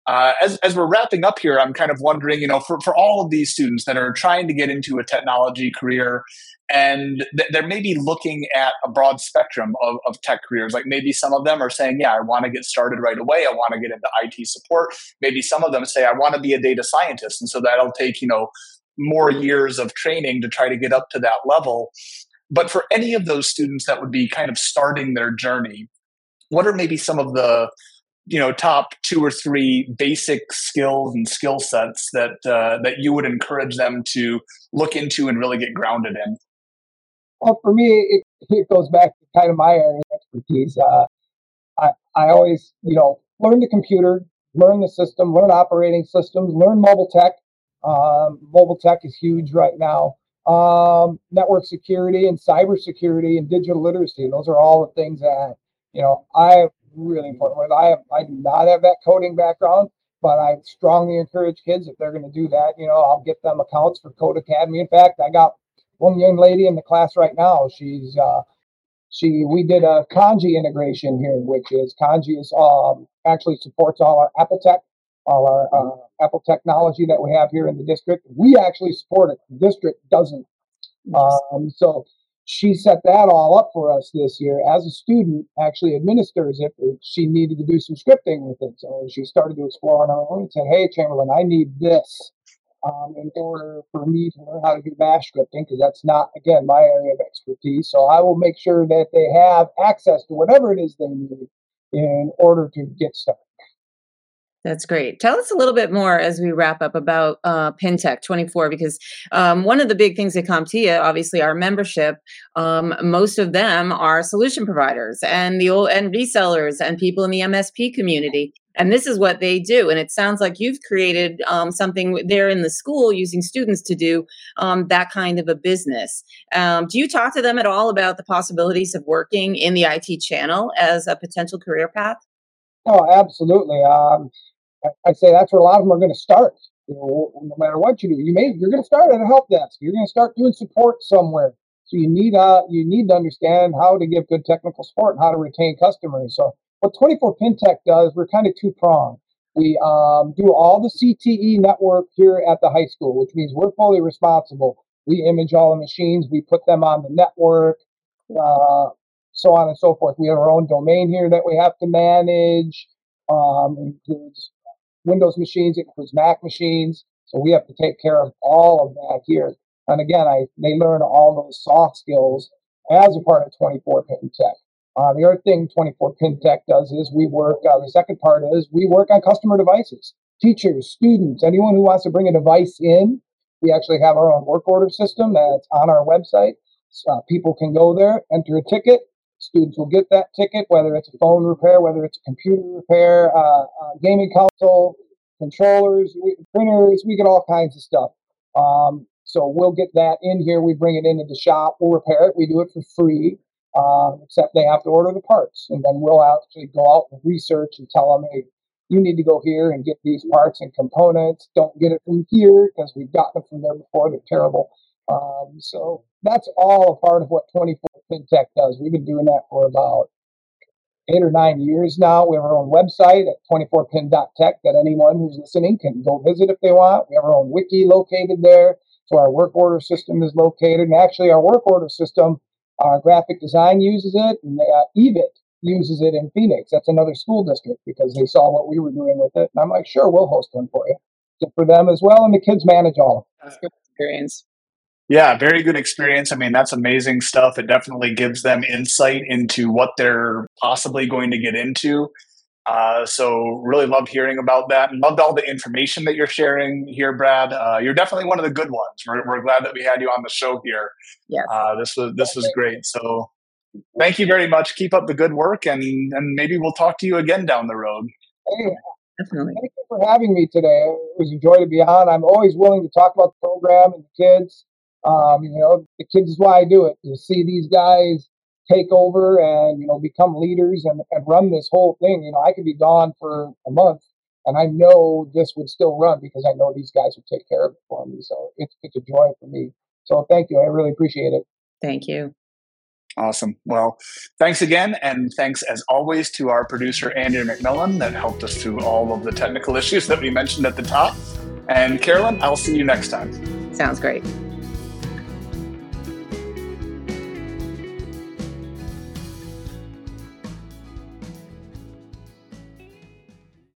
Uh, 0.06 0.34
as, 0.42 0.58
as 0.58 0.76
we're 0.76 0.86
wrapping 0.86 1.24
up 1.24 1.40
here, 1.40 1.60
I'm 1.60 1.74
kind 1.74 1.90
of 1.90 2.02
wondering, 2.02 2.42
you 2.42 2.48
know, 2.48 2.60
for, 2.60 2.80
for 2.82 2.96
all 2.96 3.24
of 3.24 3.30
these 3.32 3.52
students 3.54 3.86
that 3.86 3.96
are 3.96 4.12
trying 4.12 4.48
to 4.50 4.54
get 4.54 4.70
into 4.70 4.98
a 5.00 5.04
technology 5.04 5.72
career 5.72 6.24
and 6.70 7.26
th- 7.38 7.50
they're 7.52 7.68
maybe 7.68 7.96
looking 7.96 8.48
at 8.56 8.74
a 8.86 8.90
broad 8.90 9.20
spectrum 9.20 9.76
of, 9.82 9.98
of 10.08 10.20
tech 10.22 10.42
careers 10.48 10.74
like 10.74 10.86
maybe 10.86 11.12
some 11.12 11.34
of 11.34 11.44
them 11.44 11.62
are 11.62 11.70
saying 11.70 11.98
yeah 12.00 12.14
i 12.14 12.22
want 12.22 12.46
to 12.46 12.52
get 12.52 12.64
started 12.64 13.00
right 13.00 13.20
away. 13.20 13.46
I 13.50 13.54
want 13.54 13.74
to 13.74 13.80
get 13.80 13.92
into 13.92 14.08
it 14.24 14.48
support. 14.48 14.94
Maybe 15.22 15.42
some 15.42 15.64
of 15.64 15.72
them 15.72 15.86
say 15.86 16.06
i 16.06 16.14
want 16.14 16.34
to 16.36 16.42
be 16.42 16.54
a 16.54 16.60
data 16.60 16.84
scientist. 16.84 17.42
And 17.42 17.50
so 17.50 17.62
that'll 17.62 17.92
take 17.92 18.22
you 18.22 18.28
know 18.28 18.50
more 18.98 19.32
years 19.32 19.80
of 19.80 19.94
training 19.94 20.42
to 20.42 20.48
try 20.48 20.70
to 20.70 20.78
get 20.78 20.94
up 20.94 21.10
to 21.10 21.20
that 21.20 21.40
level. 21.46 21.92
But 22.52 22.70
for 22.70 22.86
any 22.92 23.14
of 23.14 23.26
those 23.26 23.50
students 23.50 23.86
that 23.88 24.00
would 24.00 24.12
be 24.12 24.28
kind 24.28 24.50
of 24.50 24.58
starting 24.58 25.14
their 25.14 25.32
journey 25.32 25.90
what 26.50 26.68
are 26.68 26.74
maybe 26.74 26.98
some 26.98 27.18
of 27.18 27.34
the 27.34 27.70
you 28.26 28.40
know 28.40 28.52
top 28.52 28.90
two 29.04 29.24
or 29.24 29.32
three 29.32 29.90
basic 29.98 30.52
skills 30.52 31.14
and 31.14 31.28
skill 31.28 31.60
sets 31.60 32.10
that 32.14 32.38
uh, 32.46 32.78
that 32.84 32.96
you 33.00 33.14
would 33.14 33.26
encourage 33.26 33.76
them 33.76 34.04
to 34.08 34.40
look 34.72 34.96
into 34.96 35.28
and 35.28 35.38
really 35.38 35.58
get 35.58 35.74
grounded 35.74 36.16
in 36.26 36.38
well, 37.44 37.60
for 37.62 37.74
me, 37.74 37.90
it, 38.10 38.24
it 38.50 38.70
goes 38.70 38.90
back 38.90 39.12
to 39.20 39.26
kind 39.38 39.52
of 39.52 39.58
my 39.58 39.72
area 39.72 40.00
of 40.00 40.04
expertise. 40.16 40.78
Uh, 40.78 41.06
I, 41.78 41.90
I 42.16 42.30
always, 42.30 42.74
you 42.84 42.96
know, 42.96 43.20
learn 43.40 43.60
the 43.60 43.68
computer, 43.68 44.22
learn 44.54 44.80
the 44.80 44.88
system, 44.88 45.34
learn 45.34 45.52
operating 45.52 46.06
systems, 46.06 46.54
learn 46.54 46.80
mobile 46.80 47.10
tech. 47.12 47.34
Um, 47.84 48.40
mobile 48.54 48.80
tech 48.82 49.00
is 49.04 49.18
huge 49.18 49.52
right 49.52 49.74
now. 49.78 50.16
Um, 50.46 51.20
network 51.32 51.66
security 51.66 52.28
and 52.28 52.40
cyber 52.40 52.80
security 52.80 53.38
and 53.38 53.50
digital 53.50 53.82
literacy. 53.82 54.30
Those 54.32 54.48
are 54.48 54.58
all 54.58 54.86
the 54.86 54.94
things 54.94 55.20
that, 55.20 55.56
you 55.92 56.02
know, 56.02 56.26
I 56.34 56.68
really 56.96 57.30
important. 57.30 57.72
I 57.72 57.86
have, 57.88 58.00
I 58.12 58.24
do 58.24 58.34
not 58.34 58.68
have 58.68 58.82
that 58.82 58.98
coding 59.06 59.36
background, 59.36 59.90
but 60.22 60.40
I 60.40 60.56
strongly 60.64 61.18
encourage 61.18 61.58
kids 61.66 61.88
if 61.88 61.98
they're 61.98 62.12
going 62.12 62.24
to 62.24 62.32
do 62.32 62.48
that, 62.48 62.74
you 62.78 62.88
know, 62.88 62.96
I'll 62.96 63.24
get 63.26 63.42
them 63.44 63.60
accounts 63.60 64.00
for 64.00 64.12
Codecademy. 64.12 64.80
In 64.80 64.88
fact, 64.88 65.20
I 65.20 65.30
got 65.30 65.54
one 65.98 66.20
young 66.20 66.38
lady 66.38 66.68
in 66.68 66.76
the 66.76 66.82
class 66.82 67.16
right 67.16 67.36
now. 67.38 67.70
She's 67.76 68.18
uh, 68.18 68.42
she 69.10 69.46
we 69.46 69.64
did 69.64 69.84
a 69.84 70.06
Kandji 70.12 70.58
integration 70.58 71.20
here, 71.20 71.38
which 71.38 71.72
is 71.72 71.96
Kandji 72.02 72.40
is 72.40 72.52
um, 72.58 73.08
actually 73.26 73.58
supports 73.58 74.02
all 74.02 74.20
our 74.20 74.32
Apple 74.42 74.60
Tech, 74.64 74.80
all 75.26 75.48
our 75.48 75.68
uh, 75.76 76.26
Apple 76.26 76.42
technology 76.46 77.06
that 77.06 77.22
we 77.22 77.32
have 77.34 77.50
here 77.52 77.68
in 77.68 77.78
the 77.78 77.84
district. 77.84 78.26
We 78.36 78.58
actually 78.58 78.94
support 78.94 79.30
it. 79.32 79.38
The 79.50 79.68
district 79.68 80.00
doesn't. 80.10 80.46
Um, 81.14 81.70
so 81.70 82.06
she 82.46 82.74
set 82.74 83.00
that 83.04 83.30
all 83.30 83.58
up 83.58 83.70
for 83.74 83.92
us 83.92 84.12
this 84.14 84.40
year 84.40 84.60
as 84.76 84.86
a 84.86 84.90
student 84.90 85.46
actually 85.62 85.96
administers 85.96 86.60
it 86.60 86.74
she 87.02 87.26
needed 87.26 87.58
to 87.58 87.66
do 87.66 87.80
some 87.80 87.96
scripting 87.96 88.42
with 88.42 88.58
it. 88.62 88.74
So 88.78 89.08
she 89.10 89.24
started 89.24 89.56
to 89.56 89.66
explore 89.66 90.04
on 90.04 90.10
her 90.10 90.26
own 90.30 90.42
and 90.44 90.52
said 90.52 90.64
hey 90.70 90.90
chamberlain 90.92 91.30
i 91.36 91.44
need 91.44 91.80
this 91.80 92.32
um, 92.84 93.16
in 93.18 93.32
order 93.36 93.82
for 93.92 94.06
me 94.06 94.30
to 94.32 94.44
learn 94.44 94.62
how 94.64 94.76
to 94.76 94.82
do 94.82 94.92
bash 94.98 95.32
scripting 95.32 95.66
because 95.66 95.80
that's 95.80 96.04
not 96.04 96.32
again 96.36 96.66
my 96.66 96.82
area 96.82 97.14
of 97.14 97.20
expertise. 97.26 97.90
So 97.90 98.06
i 98.06 98.20
will 98.20 98.36
make 98.36 98.58
sure 98.58 98.86
that 98.88 99.08
they 99.14 99.28
have 99.40 99.68
access 99.84 100.26
to 100.28 100.34
whatever 100.34 100.74
it 100.74 100.80
is 100.80 100.96
they 100.98 101.08
need 101.08 101.48
in 101.94 102.32
order 102.40 102.70
to 102.74 102.86
get 103.00 103.16
started 103.16 103.40
that's 104.64 104.86
great. 104.86 105.20
Tell 105.20 105.38
us 105.38 105.52
a 105.52 105.58
little 105.58 105.74
bit 105.74 105.92
more 105.92 106.18
as 106.18 106.40
we 106.40 106.52
wrap 106.52 106.82
up 106.82 106.96
about 106.96 107.40
uh, 107.44 107.74
PinTech 107.74 108.22
24, 108.22 108.70
because 108.70 108.98
um, 109.32 109.64
one 109.64 109.82
of 109.82 109.90
the 109.90 109.96
big 109.96 110.16
things 110.16 110.36
at 110.38 110.46
CompTIA, 110.46 111.02
obviously, 111.02 111.42
our 111.42 111.54
membership, 111.54 112.18
um, 112.56 112.94
most 113.02 113.38
of 113.38 113.52
them 113.52 113.92
are 113.92 114.24
solution 114.24 114.66
providers 114.66 115.20
and 115.24 115.60
the 115.60 115.70
old 115.70 115.90
and 115.90 116.14
resellers 116.14 116.80
and 116.80 116.98
people 116.98 117.24
in 117.24 117.32
the 117.32 117.42
MSP 117.42 117.94
community. 117.94 118.54
And 118.76 118.92
this 118.92 119.06
is 119.06 119.20
what 119.20 119.40
they 119.40 119.60
do. 119.60 119.90
And 119.90 120.00
it 120.00 120.12
sounds 120.12 120.42
like 120.42 120.60
you've 120.60 120.80
created 120.88 121.42
um, 121.48 121.72
something 121.72 122.20
there 122.26 122.50
in 122.50 122.64
the 122.64 122.70
school 122.70 123.14
using 123.14 123.42
students 123.42 123.82
to 123.84 123.96
do 123.96 124.26
um, 124.58 124.88
that 124.88 125.12
kind 125.12 125.40
of 125.40 125.48
a 125.48 125.56
business. 125.56 126.24
Um, 126.56 126.88
do 126.88 126.98
you 126.98 127.08
talk 127.08 127.36
to 127.36 127.42
them 127.42 127.60
at 127.60 127.68
all 127.68 127.90
about 127.90 128.18
the 128.18 128.24
possibilities 128.24 128.96
of 128.96 129.04
working 129.06 129.56
in 129.56 129.74
the 129.74 129.84
IT 129.84 130.22
channel 130.22 130.72
as 130.78 131.06
a 131.06 131.16
potential 131.16 131.60
career 131.60 131.88
path? 131.88 132.18
Oh, 132.86 133.08
absolutely. 133.12 133.82
Um, 133.84 134.30
I 135.06 135.14
say 135.14 135.32
that's 135.32 135.52
where 135.52 135.60
a 135.60 135.64
lot 135.64 135.80
of 135.80 135.86
them 135.86 135.92
are 135.92 136.00
going 136.00 136.14
to 136.14 136.20
start. 136.20 136.56
You 136.88 136.96
know, 136.96 137.32
no 137.42 137.56
matter 137.58 137.78
what 137.78 138.04
you 138.04 138.10
do, 138.10 138.22
you 138.22 138.34
may 138.34 138.54
you're 138.56 138.70
going 138.70 138.84
to 138.84 138.86
start 138.86 139.14
at 139.14 139.22
a 139.22 139.26
help 139.26 139.50
desk. 139.50 139.78
You're 139.80 139.94
going 139.94 140.06
to 140.06 140.10
start 140.10 140.36
doing 140.36 140.54
support 140.54 141.02
somewhere. 141.02 141.54
So 141.86 141.98
you 141.98 142.10
need 142.10 142.36
uh 142.36 142.64
you 142.70 142.86
need 142.86 143.08
to 143.10 143.16
understand 143.16 143.76
how 143.80 143.98
to 143.98 144.08
give 144.08 144.28
good 144.28 144.46
technical 144.46 144.84
support 144.84 145.16
and 145.16 145.24
how 145.24 145.32
to 145.32 145.38
retain 145.38 145.78
customers. 145.78 146.36
So 146.36 146.56
what 146.80 146.94
24 146.98 147.38
PinTech 147.38 147.78
does, 147.86 148.14
we're 148.16 148.28
kind 148.28 148.48
of 148.48 148.54
two 148.60 148.74
pronged. 148.78 149.20
We 149.56 149.80
um, 149.84 150.34
do 150.36 150.52
all 150.52 150.82
the 150.82 150.90
CTE 150.90 151.60
network 151.60 152.06
here 152.16 152.44
at 152.50 152.60
the 152.62 152.70
high 152.70 152.88
school, 152.88 153.18
which 153.20 153.34
means 153.36 153.54
we're 153.54 153.72
fully 153.74 154.02
responsible. 154.02 154.84
We 155.06 155.24
image 155.24 155.54
all 155.54 155.76
the 155.76 155.80
machines, 155.80 156.28
we 156.32 156.42
put 156.42 156.66
them 156.66 156.84
on 156.84 157.04
the 157.04 157.10
network, 157.10 157.78
uh, 158.32 158.90
so 159.32 159.54
on 159.54 159.68
and 159.68 159.78
so 159.78 159.96
forth. 159.96 160.16
We 160.18 160.28
have 160.28 160.38
our 160.38 160.50
own 160.50 160.68
domain 160.68 161.10
here 161.10 161.30
that 161.30 161.44
we 161.46 161.56
have 161.56 161.78
to 161.80 161.88
manage. 161.88 162.88
Um, 163.30 163.78
includes 163.80 164.52
Windows 165.06 165.38
machines, 165.38 165.78
it 165.78 165.86
includes 165.88 166.14
Mac 166.14 166.44
machines. 166.44 167.06
So 167.26 167.40
we 167.40 167.52
have 167.52 167.66
to 167.68 167.74
take 167.74 168.00
care 168.02 168.22
of 168.22 168.34
all 168.42 168.88
of 168.88 168.94
that 168.96 169.22
here. 169.26 169.56
And 169.88 170.00
again, 170.00 170.28
I 170.28 170.46
they 170.58 170.76
learn 170.76 171.02
all 171.02 171.44
those 171.44 171.62
soft 171.62 171.98
skills 171.98 172.50
as 172.92 173.16
a 173.16 173.22
part 173.22 173.44
of 173.46 173.54
24 173.58 174.04
Pin 174.04 174.32
Tech. 174.36 174.56
Uh, 174.96 175.14
the 175.14 175.26
other 175.26 175.42
thing 175.44 175.68
24 175.74 176.16
Pin 176.16 176.40
Tech 176.40 176.66
does 176.68 176.92
is 176.92 177.12
we 177.16 177.26
work, 177.26 177.58
uh, 177.70 177.80
the 177.80 177.90
second 177.90 178.20
part 178.20 178.44
is 178.54 178.70
we 178.72 178.86
work 178.86 179.10
on 179.10 179.22
customer 179.22 179.58
devices. 179.58 180.14
Teachers, 180.42 180.92
students, 180.92 181.44
anyone 181.44 181.74
who 181.74 181.82
wants 181.82 182.04
to 182.04 182.12
bring 182.12 182.28
a 182.28 182.34
device 182.34 182.78
in, 182.80 183.22
we 183.62 183.72
actually 183.72 184.00
have 184.00 184.18
our 184.18 184.32
own 184.32 184.46
work 184.46 184.68
order 184.68 184.90
system 184.90 185.34
that's 185.34 185.68
on 185.72 185.90
our 185.90 186.06
website. 186.06 186.54
Uh, 187.10 187.22
people 187.28 187.56
can 187.56 187.74
go 187.74 187.96
there, 187.96 188.22
enter 188.32 188.58
a 188.58 188.64
ticket, 188.70 189.02
Students 189.44 189.78
will 189.78 189.88
get 189.88 190.10
that 190.10 190.28
ticket, 190.36 190.66
whether 190.70 190.96
it's 190.96 191.14
a 191.14 191.18
phone 191.18 191.44
repair, 191.44 191.82
whether 191.82 192.06
it's 192.06 192.18
a 192.18 192.22
computer 192.22 192.64
repair, 192.64 193.36
uh, 193.36 193.64
uh, 193.64 193.94
gaming 194.02 194.32
console, 194.34 194.96
controllers, 195.38 196.16
printers, 196.56 197.04
we 197.06 197.18
get 197.18 197.26
all 197.26 197.44
kinds 197.50 197.76
of 197.76 197.82
stuff. 197.82 198.12
Um, 198.56 199.06
so 199.26 199.46
we'll 199.46 199.74
get 199.74 199.90
that 199.96 200.18
in 200.22 200.42
here. 200.42 200.62
We 200.62 200.74
bring 200.74 200.96
it 200.96 201.06
into 201.06 201.26
the 201.28 201.36
shop. 201.36 201.76
We'll 201.80 201.92
repair 201.92 202.30
it. 202.30 202.36
We 202.38 202.48
do 202.48 202.62
it 202.62 202.70
for 202.74 202.84
free, 202.96 203.38
uh, 203.76 204.16
except 204.24 204.54
they 204.54 204.64
have 204.64 204.84
to 204.84 204.90
order 204.90 205.12
the 205.14 205.22
parts. 205.22 205.68
And 205.70 205.84
then 205.84 206.00
we'll 206.00 206.24
actually 206.24 206.68
go 206.68 206.96
out 206.96 207.08
and 207.12 207.20
research 207.26 207.76
and 207.80 207.90
tell 207.90 208.14
them, 208.14 208.30
hey, 208.32 208.44
you 208.88 209.02
need 209.02 209.18
to 209.18 209.24
go 209.24 209.42
here 209.44 209.72
and 209.72 209.84
get 209.84 209.98
these 210.06 210.26
parts 210.32 210.62
and 210.62 210.74
components. 210.74 211.50
Don't 211.54 211.78
get 211.80 211.92
it 211.92 212.02
from 212.06 212.26
here 212.30 212.70
because 212.74 212.94
we've 212.96 213.12
gotten 213.12 213.42
them 213.42 213.44
from 213.50 213.62
there 213.62 213.76
before. 213.76 214.10
They're 214.10 214.20
terrible. 214.28 214.70
Um, 215.08 215.56
so 215.60 216.04
that's 216.24 216.50
all 216.58 216.94
a 216.94 217.06
part 217.06 217.22
of 217.22 217.30
what 217.30 217.44
24 217.52 217.90
PinTech 218.12 218.46
does. 218.56 218.80
We've 218.82 218.92
been 218.92 219.06
doing 219.06 219.26
that 219.26 219.44
for 219.50 219.66
about 219.66 220.10
eight 221.10 221.22
or 221.22 221.32
nine 221.32 221.60
years 221.60 221.98
now. 221.98 222.26
We 222.26 222.38
have 222.38 222.46
our 222.46 222.58
own 222.58 222.72
website 222.72 223.28
at 223.30 223.38
24pin.tech 223.52 224.56
that 224.64 224.80
anyone 224.80 225.18
who's 225.18 225.38
listening 225.38 225.78
can 225.78 226.02
go 226.04 226.20
visit 226.20 226.50
if 226.50 226.58
they 226.62 226.72
want. 226.72 227.10
We 227.10 227.16
have 227.16 227.26
our 227.26 227.36
own 227.36 227.50
wiki 227.50 227.86
located 227.86 228.42
there. 228.42 228.78
So 229.06 229.18
our 229.18 229.30
work 229.30 229.56
order 229.56 229.82
system 229.82 230.24
is 230.24 230.34
located. 230.36 230.88
And 230.88 230.96
actually, 230.96 231.30
our 231.30 231.42
work 231.42 231.68
order 231.68 231.90
system, 231.90 232.40
our 232.80 233.00
graphic 233.02 233.42
design 233.42 233.82
uses 233.82 234.16
it, 234.16 234.38
and 234.44 234.60
uh, 234.60 234.86
EVIT 234.98 235.40
uses 235.62 236.02
it 236.02 236.14
in 236.14 236.32
Phoenix. 236.34 236.72
That's 236.72 236.88
another 236.88 237.16
school 237.16 237.44
district 237.44 237.82
because 237.86 238.14
they 238.14 238.26
saw 238.26 238.52
what 238.52 238.68
we 238.68 238.80
were 238.80 238.92
doing 238.92 239.18
with 239.18 239.32
it. 239.36 239.52
And 239.54 239.62
I'm 239.62 239.70
like, 239.70 239.88
sure, 239.88 240.10
we'll 240.10 240.28
host 240.28 240.50
one 240.54 240.70
for 240.72 240.86
you. 240.88 240.96
So 241.40 241.52
for 241.56 241.66
them 241.66 241.90
as 241.90 242.02
well. 242.02 242.24
And 242.24 242.34
the 242.34 242.40
kids 242.40 242.66
manage 242.66 242.98
all 242.98 243.20
of 243.20 243.24
it. 243.24 243.44
That's 243.44 243.58
good 243.60 243.72
experience. 243.86 244.46
Yeah, 245.10 245.38
very 245.38 245.64
good 245.64 245.76
experience. 245.76 246.32
I 246.32 246.38
mean, 246.38 246.54
that's 246.54 246.72
amazing 246.72 247.22
stuff. 247.22 247.60
It 247.60 247.68
definitely 247.68 248.14
gives 248.14 248.42
them 248.42 248.64
insight 248.64 249.24
into 249.28 249.72
what 249.72 249.92
they're 249.98 250.48
possibly 250.62 251.08
going 251.08 251.32
to 251.32 251.38
get 251.38 251.56
into. 251.56 252.10
Uh, 252.66 253.06
so, 253.06 253.62
really 253.66 253.86
love 253.86 254.08
hearing 254.08 254.38
about 254.38 254.70
that 254.70 254.90
and 254.90 255.02
loved 255.02 255.20
all 255.20 255.34
the 255.34 255.44
information 255.44 256.06
that 256.06 256.16
you're 256.16 256.26
sharing 256.26 256.88
here, 256.88 257.12
Brad. 257.16 257.52
Uh, 257.52 257.80
you're 257.82 257.94
definitely 257.94 258.26
one 258.26 258.40
of 258.40 258.46
the 258.46 258.52
good 258.52 258.72
ones. 258.72 259.04
We're, 259.06 259.28
we're 259.28 259.42
glad 259.42 259.66
that 259.66 259.74
we 259.74 259.84
had 259.84 260.00
you 260.00 260.08
on 260.08 260.24
the 260.24 260.30
show 260.30 260.62
here. 260.64 260.92
Yeah, 261.28 261.42
uh, 261.52 261.76
this 261.78 261.98
was 261.98 262.14
this 262.16 262.34
was 262.38 262.50
great. 262.56 262.86
So, 262.86 263.30
thank 264.00 264.18
you 264.18 264.26
very 264.26 264.48
much. 264.48 264.78
Keep 264.78 264.94
up 264.94 265.08
the 265.08 265.14
good 265.14 265.34
work, 265.34 265.68
and 265.68 265.84
and 265.84 266.36
maybe 266.36 266.58
we'll 266.58 266.72
talk 266.72 266.98
to 267.00 267.06
you 267.06 267.18
again 267.18 267.46
down 267.46 267.68
the 267.68 267.76
road. 267.76 268.06
Hey, 268.48 268.72
definitely. 269.22 269.56
Thank 269.60 269.74
you 269.78 269.84
for 269.90 270.10
having 270.10 270.34
me 270.34 270.48
today. 270.50 270.86
It 270.88 271.20
was 271.20 271.34
a 271.34 271.40
joy 271.40 271.58
to 271.58 271.68
be 271.68 271.82
on. 271.82 272.08
I'm 272.08 272.24
always 272.24 272.54
willing 272.56 272.82
to 272.84 272.90
talk 272.98 273.14
about 273.14 273.34
the 273.34 273.46
program 273.46 273.92
and 273.94 274.06
the 274.06 274.24
kids. 274.24 274.64
Um, 275.06 275.44
you 275.44 275.60
know, 275.60 275.86
the 276.00 276.06
kids 276.06 276.30
is 276.30 276.40
why 276.40 276.60
I 276.60 276.66
do 276.66 276.86
it 276.86 276.98
to 277.06 277.18
see 277.18 277.44
these 277.44 277.68
guys 277.68 278.30
take 278.72 278.88
over 278.92 279.40
and 279.40 279.82
you 279.82 279.86
know 279.86 280.00
become 280.00 280.36
leaders 280.36 280.86
and, 280.86 281.02
and 281.12 281.26
run 281.28 281.52
this 281.52 281.68
whole 281.72 281.98
thing. 282.00 282.24
You 282.24 282.32
know, 282.32 282.42
I 282.42 282.54
could 282.54 282.66
be 282.66 282.74
gone 282.74 283.14
for 283.20 283.54
a 283.68 283.72
month 283.72 284.02
and 284.46 284.58
I 284.58 284.66
know 284.66 285.30
this 285.34 285.54
would 285.56 285.70
still 285.70 285.98
run 285.98 286.20
because 286.22 286.46
I 286.48 286.54
know 286.54 286.74
these 286.76 286.92
guys 286.92 287.16
would 287.16 287.26
take 287.28 287.48
care 287.48 287.66
of 287.66 287.74
it 287.74 287.82
for 287.88 288.06
me. 288.06 288.18
So 288.22 288.52
it's 288.58 288.76
it's 288.84 288.96
a 288.96 289.02
joy 289.02 289.30
for 289.40 289.48
me. 289.48 289.72
So 290.04 290.26
thank 290.30 290.50
you. 290.50 290.60
I 290.60 290.66
really 290.66 290.92
appreciate 290.92 291.34
it. 291.34 291.44
Thank 291.82 292.08
you. 292.08 292.34
Awesome. 293.16 293.56
Well, 293.66 293.98
thanks 294.40 294.62
again. 294.62 294.96
And 295.02 295.32
thanks 295.38 295.62
as 295.64 295.84
always 295.88 296.32
to 296.32 296.50
our 296.50 296.66
producer, 296.66 297.12
Andrew 297.12 297.44
McMillan, 297.44 298.00
that 298.00 298.14
helped 298.14 298.44
us 298.44 298.62
through 298.62 298.80
all 298.80 299.14
of 299.14 299.24
the 299.24 299.32
technical 299.32 299.76
issues 299.76 300.08
that 300.08 300.20
we 300.20 300.32
mentioned 300.32 300.66
at 300.66 300.76
the 300.76 300.82
top. 300.82 301.16
And 301.70 302.02
Carolyn, 302.02 302.42
I'll 302.42 302.56
see 302.56 302.76
you 302.76 302.84
next 302.84 303.10
time. 303.10 303.74
Sounds 303.74 304.00
great. 304.00 304.24